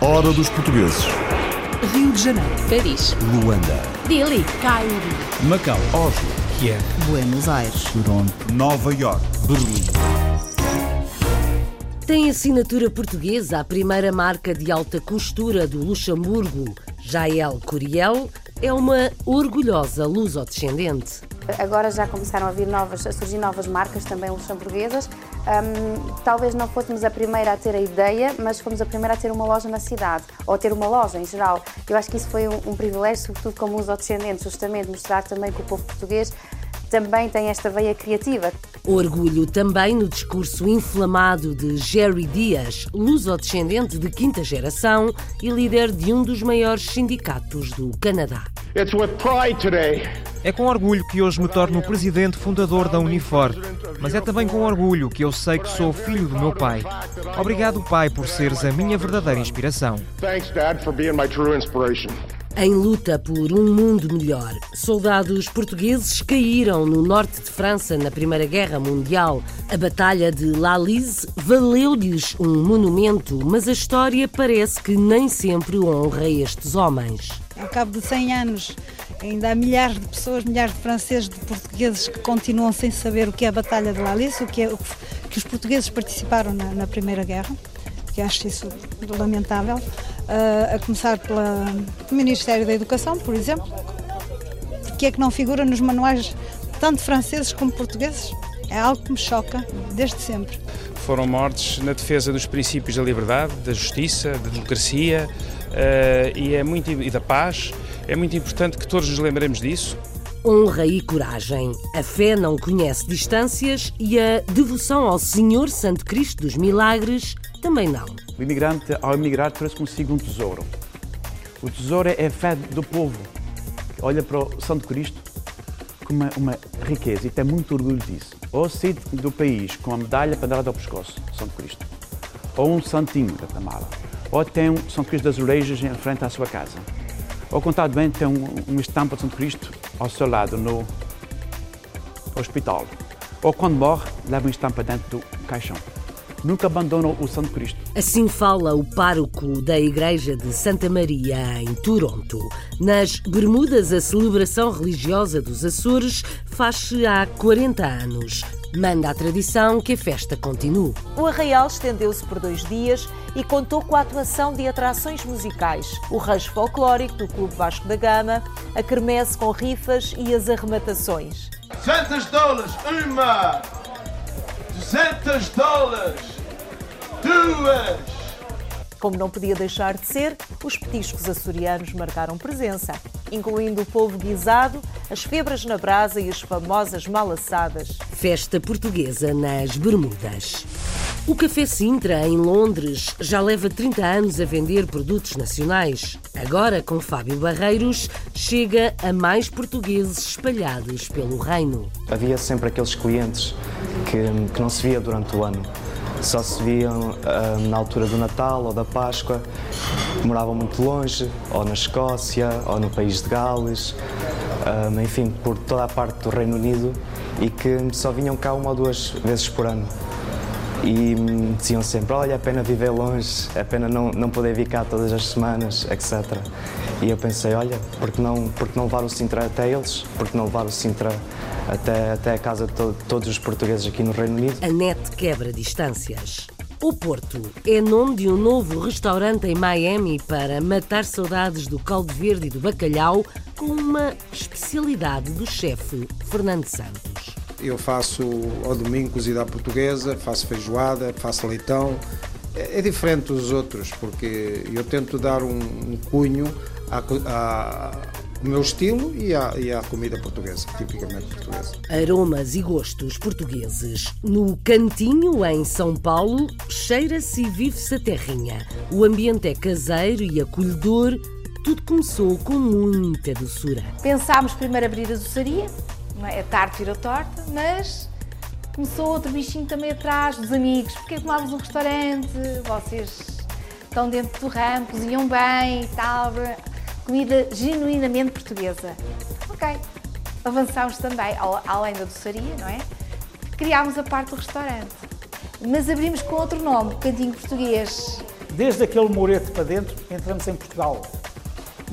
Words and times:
Hora 0.00 0.32
dos 0.32 0.48
portugueses. 0.50 1.04
Rio 1.92 2.12
de 2.12 2.22
Janeiro, 2.22 2.48
Paris, 2.68 3.16
Luanda. 3.32 3.82
Delhi, 4.06 4.44
Cairo, 4.62 4.92
Macau, 5.42 5.76
Oslo. 5.92 6.28
Kiev, 6.60 6.80
Buenos 7.08 7.48
Aires. 7.48 7.82
Toronto. 7.92 8.32
Nova 8.52 8.94
York. 8.94 9.20
Berlim. 9.48 9.84
Tem 12.06 12.30
assinatura 12.30 12.88
portuguesa 12.88 13.58
a 13.58 13.64
primeira 13.64 14.12
marca 14.12 14.54
de 14.54 14.70
alta 14.70 15.00
costura 15.00 15.66
do 15.66 15.84
Luxemburgo, 15.84 16.72
Jael 17.02 17.60
Curiel, 17.66 18.30
é 18.62 18.72
uma 18.72 19.10
orgulhosa 19.26 20.06
luso-descendente. 20.06 21.22
Agora 21.58 21.90
já 21.90 22.06
começaram 22.06 22.46
a, 22.46 22.50
vir 22.50 22.66
novas, 22.66 23.06
a 23.06 23.12
surgir 23.12 23.38
novas 23.38 23.66
marcas 23.66 24.04
também 24.04 24.30
luxemburguesas. 24.30 25.08
Hum, 25.08 26.14
talvez 26.24 26.54
não 26.54 26.68
fôssemos 26.68 27.02
a 27.02 27.10
primeira 27.10 27.52
a 27.52 27.56
ter 27.56 27.74
a 27.74 27.80
ideia, 27.80 28.34
mas 28.38 28.60
fomos 28.60 28.80
a 28.80 28.86
primeira 28.86 29.14
a 29.14 29.16
ter 29.16 29.32
uma 29.32 29.44
loja 29.44 29.68
na 29.68 29.80
cidade, 29.80 30.24
ou 30.46 30.54
a 30.54 30.58
ter 30.58 30.72
uma 30.72 30.86
loja 30.86 31.18
em 31.18 31.24
geral. 31.24 31.62
Eu 31.88 31.96
acho 31.96 32.10
que 32.10 32.16
isso 32.16 32.28
foi 32.28 32.46
um, 32.46 32.60
um 32.66 32.76
privilégio, 32.76 33.26
sobretudo 33.26 33.58
como 33.58 33.76
luso-descendentes, 33.76 34.44
justamente 34.44 34.88
mostrar 34.88 35.22
também 35.22 35.50
que 35.50 35.60
o 35.60 35.64
povo 35.64 35.82
português 35.84 36.32
também 36.90 37.28
tem 37.28 37.46
esta 37.46 37.70
veia 37.70 37.94
criativa. 37.94 38.52
Orgulho 38.84 39.46
também 39.46 39.94
no 39.94 40.08
discurso 40.08 40.68
inflamado 40.68 41.54
de 41.54 41.76
Jerry 41.76 42.26
Dias, 42.26 42.86
luso-descendente 42.92 43.96
de 43.98 44.10
quinta 44.10 44.42
geração 44.42 45.14
e 45.40 45.48
líder 45.48 45.92
de 45.92 46.12
um 46.12 46.22
dos 46.22 46.42
maiores 46.42 46.84
sindicatos 46.84 47.70
do 47.70 47.92
Canadá. 48.00 48.44
It's 48.76 48.92
with 48.92 49.08
pride 49.18 49.60
today 49.60 50.02
É 50.42 50.52
com 50.52 50.64
orgulho 50.64 51.06
que 51.08 51.20
hoje 51.20 51.40
me 51.40 51.48
torno 51.48 51.80
o 51.80 51.82
presidente 51.82 52.36
fundador 52.36 52.88
da 52.88 52.98
Unifor, 52.98 53.54
mas 54.00 54.14
é 54.14 54.20
também 54.20 54.48
com 54.48 54.62
orgulho 54.62 55.10
que 55.10 55.22
eu 55.22 55.30
sei 55.30 55.58
que 55.58 55.68
sou 55.68 55.92
filho 55.92 56.28
do 56.28 56.38
meu 56.38 56.52
pai. 56.52 56.82
Obrigado, 57.38 57.82
pai, 57.82 58.08
por 58.08 58.26
seres 58.26 58.64
a 58.64 58.72
minha 58.72 58.96
verdadeira 58.96 59.38
inspiração. 59.38 59.96
Thanks, 60.18 60.50
Dad, 60.52 60.82
for 60.82 60.92
being 60.92 61.12
my 61.12 61.28
true 61.28 61.54
inspiration. 61.54 62.10
Em 62.56 62.74
luta 62.74 63.18
por 63.18 63.52
um 63.52 63.72
mundo 63.72 64.12
melhor, 64.12 64.52
soldados 64.74 65.48
portugueses 65.48 66.20
caíram 66.20 66.84
no 66.84 67.00
norte 67.00 67.40
de 67.40 67.48
França 67.48 67.96
na 67.96 68.10
Primeira 68.10 68.44
Guerra 68.44 68.78
Mundial. 68.78 69.42
A 69.70 69.76
Batalha 69.76 70.32
de 70.32 70.46
La 70.46 70.76
Lise 70.76 71.28
valeu-lhes 71.36 72.34
um 72.40 72.62
monumento, 72.62 73.38
mas 73.46 73.68
a 73.68 73.72
história 73.72 74.26
parece 74.26 74.82
que 74.82 74.96
nem 74.96 75.28
sempre 75.28 75.78
honra 75.78 76.28
estes 76.28 76.74
homens. 76.74 77.30
Ao 77.58 77.68
cabo 77.68 77.98
de 77.98 78.04
100 78.04 78.34
anos, 78.34 78.76
ainda 79.22 79.52
há 79.52 79.54
milhares 79.54 80.00
de 80.00 80.08
pessoas, 80.08 80.44
milhares 80.44 80.74
de 80.74 80.80
franceses, 80.80 81.28
de 81.28 81.36
portugueses 81.36 82.08
que 82.08 82.18
continuam 82.18 82.72
sem 82.72 82.90
saber 82.90 83.28
o 83.28 83.32
que 83.32 83.44
é 83.44 83.48
a 83.48 83.52
Batalha 83.52 83.92
de 83.92 84.00
Lalice, 84.00 84.42
o 84.42 84.46
que, 84.46 84.62
é, 84.62 84.68
o 84.68 84.78
que 85.30 85.38
os 85.38 85.44
portugueses 85.44 85.88
participaram 85.88 86.52
na, 86.52 86.74
na 86.74 86.86
Primeira 86.86 87.24
Guerra, 87.24 87.54
que 88.12 88.20
acho 88.20 88.48
isso 88.48 88.68
lamentável. 89.16 89.80
A 90.74 90.78
começar 90.78 91.18
pelo 91.18 91.40
Ministério 92.12 92.64
da 92.64 92.72
Educação, 92.72 93.18
por 93.18 93.34
exemplo, 93.34 93.66
porque 94.86 95.06
é 95.06 95.10
que 95.10 95.18
não 95.18 95.30
figura 95.30 95.64
nos 95.64 95.80
manuais 95.80 96.36
tanto 96.78 97.00
franceses 97.00 97.52
como 97.52 97.72
portugueses? 97.72 98.30
É 98.70 98.78
algo 98.78 99.02
que 99.02 99.10
me 99.10 99.18
choca 99.18 99.66
desde 99.92 100.20
sempre. 100.20 100.58
Foram 100.94 101.26
mortes 101.26 101.78
na 101.78 101.92
defesa 101.92 102.32
dos 102.32 102.46
princípios 102.46 102.96
da 102.96 103.02
liberdade, 103.02 103.52
da 103.64 103.72
justiça, 103.72 104.30
da 104.32 104.48
democracia 104.50 105.28
uh, 105.70 106.38
e, 106.38 106.54
é 106.54 106.62
muito, 106.62 106.90
e 106.90 107.10
da 107.10 107.20
paz. 107.20 107.72
É 108.06 108.14
muito 108.14 108.36
importante 108.36 108.78
que 108.78 108.86
todos 108.86 109.08
nos 109.08 109.18
lembremos 109.18 109.60
disso. 109.60 109.98
Honra 110.42 110.86
e 110.86 111.02
coragem. 111.02 111.72
A 111.94 112.02
fé 112.02 112.34
não 112.34 112.56
conhece 112.56 113.06
distâncias 113.06 113.92
e 114.00 114.18
a 114.18 114.40
devoção 114.40 115.06
ao 115.06 115.18
Senhor 115.18 115.68
Santo 115.68 116.02
Cristo 116.02 116.44
dos 116.44 116.56
Milagres 116.56 117.34
também 117.60 117.86
não. 117.86 118.06
O 118.38 118.42
imigrante, 118.42 118.96
ao 119.02 119.12
emigrar, 119.12 119.52
trouxe 119.52 119.76
consigo 119.76 120.14
um 120.14 120.16
tesouro. 120.16 120.64
O 121.62 121.68
tesouro 121.68 122.08
é 122.08 122.26
a 122.26 122.30
fé 122.30 122.54
do 122.54 122.82
povo. 122.82 123.18
Olha 124.00 124.22
para 124.22 124.38
o 124.38 124.60
Santo 124.62 124.88
Cristo 124.88 125.20
como 126.06 126.24
uma, 126.24 126.30
uma 126.38 126.58
riqueza 126.86 127.26
e 127.26 127.30
tem 127.30 127.44
muito 127.44 127.74
orgulho 127.74 127.98
disso. 127.98 128.34
Ou 128.50 128.66
sair 128.66 128.94
do 129.12 129.30
país 129.30 129.76
com 129.76 129.92
a 129.92 129.98
medalha 129.98 130.38
pendurada 130.38 130.70
ao 130.70 130.74
pescoço, 130.74 131.20
Santo 131.38 131.52
Cristo. 131.54 131.84
Ou 132.56 132.76
um 132.76 132.82
santinho 132.82 133.32
da 133.32 133.46
Tamara. 133.46 133.86
Ou 134.32 134.42
tem 134.42 134.70
um 134.70 134.88
Santo 134.88 135.10
Cristo 135.10 135.24
das 135.24 135.38
Orejas 135.38 135.82
em 135.82 135.92
frente 135.92 136.24
à 136.24 136.30
sua 136.30 136.46
casa. 136.46 136.78
Ou, 137.50 137.60
contado 137.60 137.94
bem, 137.94 138.10
tem 138.10 138.26
um, 138.26 138.46
uma 138.66 138.80
estampa 138.80 139.16
de 139.16 139.22
Santo 139.22 139.36
Cristo 139.36 139.70
ao 140.00 140.10
seu 140.10 140.26
lado 140.26 140.56
no 140.56 140.84
hospital. 142.34 142.84
Ou, 143.42 143.52
quando 143.52 143.76
morre, 143.76 144.10
leva 144.28 144.46
uma 144.46 144.50
estampa 144.50 144.82
dentro 144.82 145.18
do 145.18 145.24
caixão 145.46 145.76
nunca 146.44 146.66
abandonam 146.66 147.16
o 147.20 147.28
Santo 147.28 147.50
Cristo. 147.50 147.78
Assim 147.94 148.28
fala 148.28 148.74
o 148.74 148.84
pároco 148.84 149.60
da 149.62 149.78
Igreja 149.78 150.36
de 150.36 150.52
Santa 150.52 150.88
Maria, 150.88 151.62
em 151.62 151.74
Toronto. 151.74 152.38
Nas 152.80 153.20
Bermudas, 153.20 153.92
a 153.92 154.00
celebração 154.00 154.70
religiosa 154.70 155.40
dos 155.40 155.64
Açores 155.64 156.22
faz-se 156.46 157.06
há 157.06 157.26
40 157.26 157.86
anos. 157.86 158.42
Manda 158.76 159.10
a 159.10 159.14
tradição 159.14 159.80
que 159.80 159.94
a 159.94 159.96
festa 159.96 160.36
continue. 160.36 160.94
O 161.16 161.26
arraial 161.26 161.66
estendeu-se 161.66 162.24
por 162.24 162.38
dois 162.38 162.62
dias 162.64 163.08
e 163.34 163.42
contou 163.42 163.84
com 163.84 163.96
a 163.96 164.02
atuação 164.02 164.54
de 164.54 164.66
atrações 164.68 165.24
musicais, 165.24 166.00
o 166.08 166.18
rancho 166.18 166.52
folclórico 166.52 167.14
do 167.16 167.26
Clube 167.26 167.54
Vasco 167.54 167.88
da 167.88 167.96
Gama, 167.96 168.42
a 168.76 168.82
quermesse 168.82 169.36
com 169.36 169.50
rifas 169.50 170.14
e 170.16 170.32
as 170.32 170.48
arrematações. 170.48 171.50
200 171.84 172.26
dólares, 172.26 172.72
uma! 173.08 173.60
200 174.78 175.48
dólares! 175.48 176.20
Duas! 177.22 178.19
Como 179.00 179.16
não 179.16 179.30
podia 179.30 179.54
deixar 179.54 179.96
de 179.96 180.06
ser, 180.06 180.36
os 180.62 180.76
petiscos 180.76 181.26
açorianos 181.26 181.94
marcaram 181.94 182.36
presença, 182.36 182.92
incluindo 183.32 183.80
o 183.80 183.86
polvo 183.86 184.18
guisado, 184.18 184.78
as 185.10 185.24
febras 185.24 185.64
na 185.64 185.78
brasa 185.78 186.20
e 186.20 186.28
as 186.28 186.42
famosas 186.42 187.06
malassadas. 187.06 187.96
Festa 188.12 188.60
portuguesa 188.60 189.32
nas 189.32 189.74
Bermudas. 189.74 190.66
O 191.26 191.34
Café 191.34 191.64
Sintra, 191.64 192.26
em 192.28 192.36
Londres, 192.36 193.14
já 193.18 193.40
leva 193.40 193.70
30 193.70 194.04
anos 194.04 194.38
a 194.38 194.44
vender 194.44 194.86
produtos 194.86 195.34
nacionais. 195.34 196.18
Agora, 196.36 196.82
com 196.82 197.00
Fábio 197.00 197.36
Barreiros, 197.36 198.10
chega 198.34 198.94
a 199.02 199.14
mais 199.14 199.48
portugueses 199.48 200.18
espalhados 200.18 201.08
pelo 201.08 201.38
reino. 201.38 201.90
Havia 202.10 202.36
sempre 202.36 202.68
aqueles 202.68 202.94
clientes 202.94 203.54
que, 204.10 204.52
que 204.52 204.60
não 204.60 204.68
se 204.68 204.82
via 204.82 205.00
durante 205.00 205.34
o 205.34 205.42
ano 205.42 205.62
só 206.22 206.42
se 206.42 206.62
viam 206.62 207.10
uh, 207.10 207.68
na 207.68 207.76
altura 207.76 208.06
do 208.06 208.16
Natal 208.16 208.64
ou 208.64 208.72
da 208.72 208.84
Páscoa, 208.84 209.40
moravam 210.24 210.54
muito 210.54 210.82
longe, 210.82 211.30
ou 211.50 211.64
na 211.64 211.72
Escócia, 211.72 212.48
ou 212.66 212.78
no 212.78 212.90
país 212.90 213.22
de 213.22 213.28
Gales, 213.28 213.90
uh, 213.90 215.00
enfim, 215.00 215.32
por 215.42 215.56
toda 215.56 215.84
a 215.84 215.88
parte 215.88 216.22
do 216.22 216.30
Reino 216.30 216.56
Unido 216.56 216.92
e 217.40 217.48
que 217.48 217.78
só 217.92 218.10
vinham 218.10 218.36
cá 218.36 218.52
uma 218.52 218.70
ou 218.70 218.76
duas 218.76 219.08
vezes 219.24 219.48
por 219.48 219.66
ano. 219.66 219.86
E 220.82 221.14
hum, 221.14 221.54
diziam 221.58 221.82
sempre: 221.82 222.12
Olha, 222.14 222.34
é 222.34 222.38
pena 222.38 222.62
viver 222.62 222.90
longe, 222.90 223.48
é 223.54 223.62
pena 223.62 223.88
não, 223.88 224.10
não 224.10 224.30
poder 224.30 224.54
vir 224.54 224.66
cá 224.66 224.84
todas 224.84 225.12
as 225.12 225.26
semanas, 225.26 225.86
etc. 225.90 226.38
E 227.02 227.10
eu 227.10 227.16
pensei: 227.16 227.54
Olha, 227.54 227.78
porque 227.98 228.20
não, 228.20 228.48
porque 228.56 228.78
não 228.78 228.84
levar 228.84 229.04
o 229.04 229.08
Sintra 229.08 229.44
até 229.44 229.68
eles? 229.68 230.04
Porque 230.16 230.36
não 230.36 230.44
levar 230.44 230.64
o 230.64 230.70
Sintra 230.70 231.10
até, 231.68 232.12
até 232.12 232.34
a 232.34 232.38
casa 232.38 232.66
de 232.66 232.72
to 232.72 232.94
todos 233.08 233.28
os 233.28 233.38
portugueses 233.38 233.86
aqui 233.86 234.02
no 234.02 234.12
Reino 234.12 234.36
Unido. 234.36 234.56
A 234.62 234.68
net 234.68 235.10
quebra 235.16 235.52
distâncias. 235.52 236.46
O 236.82 236.94
Porto 236.94 237.42
é 237.66 237.78
nome 237.78 238.16
de 238.16 238.28
um 238.28 238.38
novo 238.38 238.80
restaurante 238.80 239.46
em 239.46 239.54
Miami 239.54 240.18
para 240.26 240.62
matar 240.62 241.04
saudades 241.04 241.66
do 241.66 241.78
caldo 241.78 242.10
verde 242.14 242.46
e 242.46 242.50
do 242.50 242.58
bacalhau, 242.58 243.22
com 243.54 243.66
uma 243.66 244.14
especialidade 244.32 245.30
do 245.32 245.44
chefe 245.46 246.08
Fernando 246.30 246.64
Santos. 246.64 247.36
Eu 247.62 247.76
faço 247.76 248.22
ao 248.64 248.74
domingo 248.74 249.10
cozida 249.10 249.42
à 249.42 249.44
portuguesa, 249.44 250.16
faço 250.16 250.46
feijoada, 250.46 251.12
faço 251.12 251.46
leitão. 251.46 251.98
É, 252.54 252.78
é 252.78 252.82
diferente 252.82 253.26
dos 253.26 253.52
outros, 253.52 253.90
porque 254.00 254.64
eu 254.72 254.82
tento 254.82 255.18
dar 255.18 255.42
um, 255.42 255.58
um 255.58 255.98
cunho 256.10 256.46
à, 256.90 257.02
à, 257.26 257.90
o 258.42 258.48
meu 258.48 258.60
estilo 258.62 259.14
e 259.14 259.34
à, 259.34 259.54
e 259.56 259.72
à 259.72 259.82
comida 259.82 260.18
portuguesa, 260.18 260.66
tipicamente 260.78 261.26
portuguesa. 261.26 261.72
Aromas 261.90 262.54
e 262.54 262.62
gostos 262.62 263.18
portugueses. 263.18 264.14
No 264.22 264.56
Cantinho, 264.58 265.44
em 265.44 265.64
São 265.64 265.94
Paulo, 265.94 266.46
cheira-se 266.68 267.42
e 267.42 267.50
vive-se 267.50 267.94
a 267.94 268.00
terrinha. 268.00 268.66
O 268.90 269.04
ambiente 269.04 269.48
é 269.48 269.54
caseiro 269.54 270.22
e 270.22 270.40
acolhedor. 270.40 271.18
Tudo 271.62 271.82
começou 271.82 272.38
com 272.38 272.54
muita 272.54 273.34
doçura. 273.34 273.84
Pensámos 274.02 274.54
primeiro 274.54 274.86
abrir 274.86 275.06
a 275.12 275.16
doçaria, 275.16 275.66
não 276.16 276.26
é? 276.26 276.40
a 276.40 276.44
tarte 276.44 276.82
ir 276.82 276.88
a 276.88 276.94
torta, 276.94 277.44
mas 277.52 278.08
começou 278.74 279.08
outro 279.08 279.30
bichinho 279.30 279.66
também 279.66 279.90
atrás, 279.90 280.36
dos 280.36 280.50
amigos. 280.50 280.94
Porque 280.94 281.20
tomámos 281.20 281.52
um 281.52 281.58
restaurante? 281.58 282.28
Vocês 282.66 283.26
estão 283.82 284.08
dentro 284.08 284.40
do 284.40 284.48
ramo, 284.48 284.86
cozinham 284.86 285.28
bem 285.28 285.82
e 285.82 285.88
tal 285.88 286.32
comida 287.10 287.48
genuinamente 287.50 288.30
portuguesa. 288.30 288.94
Ok, 289.48 289.66
avançámos 290.44 290.96
também, 290.98 291.34
além 291.66 291.92
da 291.92 292.04
doçaria, 292.04 292.54
não 292.56 292.68
é? 292.68 292.78
Criámos 293.56 293.98
a 293.98 294.04
parte 294.04 294.30
do 294.30 294.36
restaurante. 294.36 294.94
mas 295.66 295.90
abrimos 295.90 296.22
com 296.22 296.36
outro 296.36 296.62
nome, 296.62 296.94
Cantinho 297.00 297.32
Português. 297.32 298.22
Desde 298.52 298.84
aquele 298.84 299.08
moreto 299.08 299.50
para 299.50 299.64
dentro, 299.64 299.96
entramos 300.08 300.46
em 300.46 300.54
Portugal. 300.54 301.02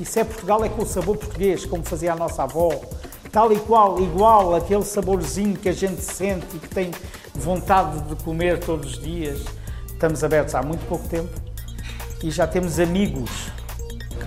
Se 0.04 0.20
é 0.20 0.24
Portugal, 0.24 0.64
é 0.64 0.68
com 0.68 0.82
o 0.82 0.86
sabor 0.86 1.16
português, 1.16 1.66
como 1.66 1.82
fazia 1.82 2.12
a 2.12 2.16
nossa 2.16 2.44
avó. 2.44 2.70
Tal 3.32 3.52
e 3.52 3.58
qual, 3.58 4.00
igual, 4.00 4.54
aquele 4.54 4.84
saborzinho 4.84 5.56
que 5.56 5.68
a 5.68 5.72
gente 5.72 6.00
sente 6.00 6.46
e 6.54 6.60
que 6.60 6.68
tem 6.68 6.92
vontade 7.34 8.02
de 8.02 8.22
comer 8.22 8.60
todos 8.60 8.92
os 8.92 9.02
dias. 9.02 9.40
Estamos 9.88 10.22
abertos 10.22 10.54
há 10.54 10.62
muito 10.62 10.86
pouco 10.86 11.08
tempo 11.08 11.34
e 12.22 12.30
já 12.30 12.46
temos 12.46 12.78
amigos, 12.78 13.50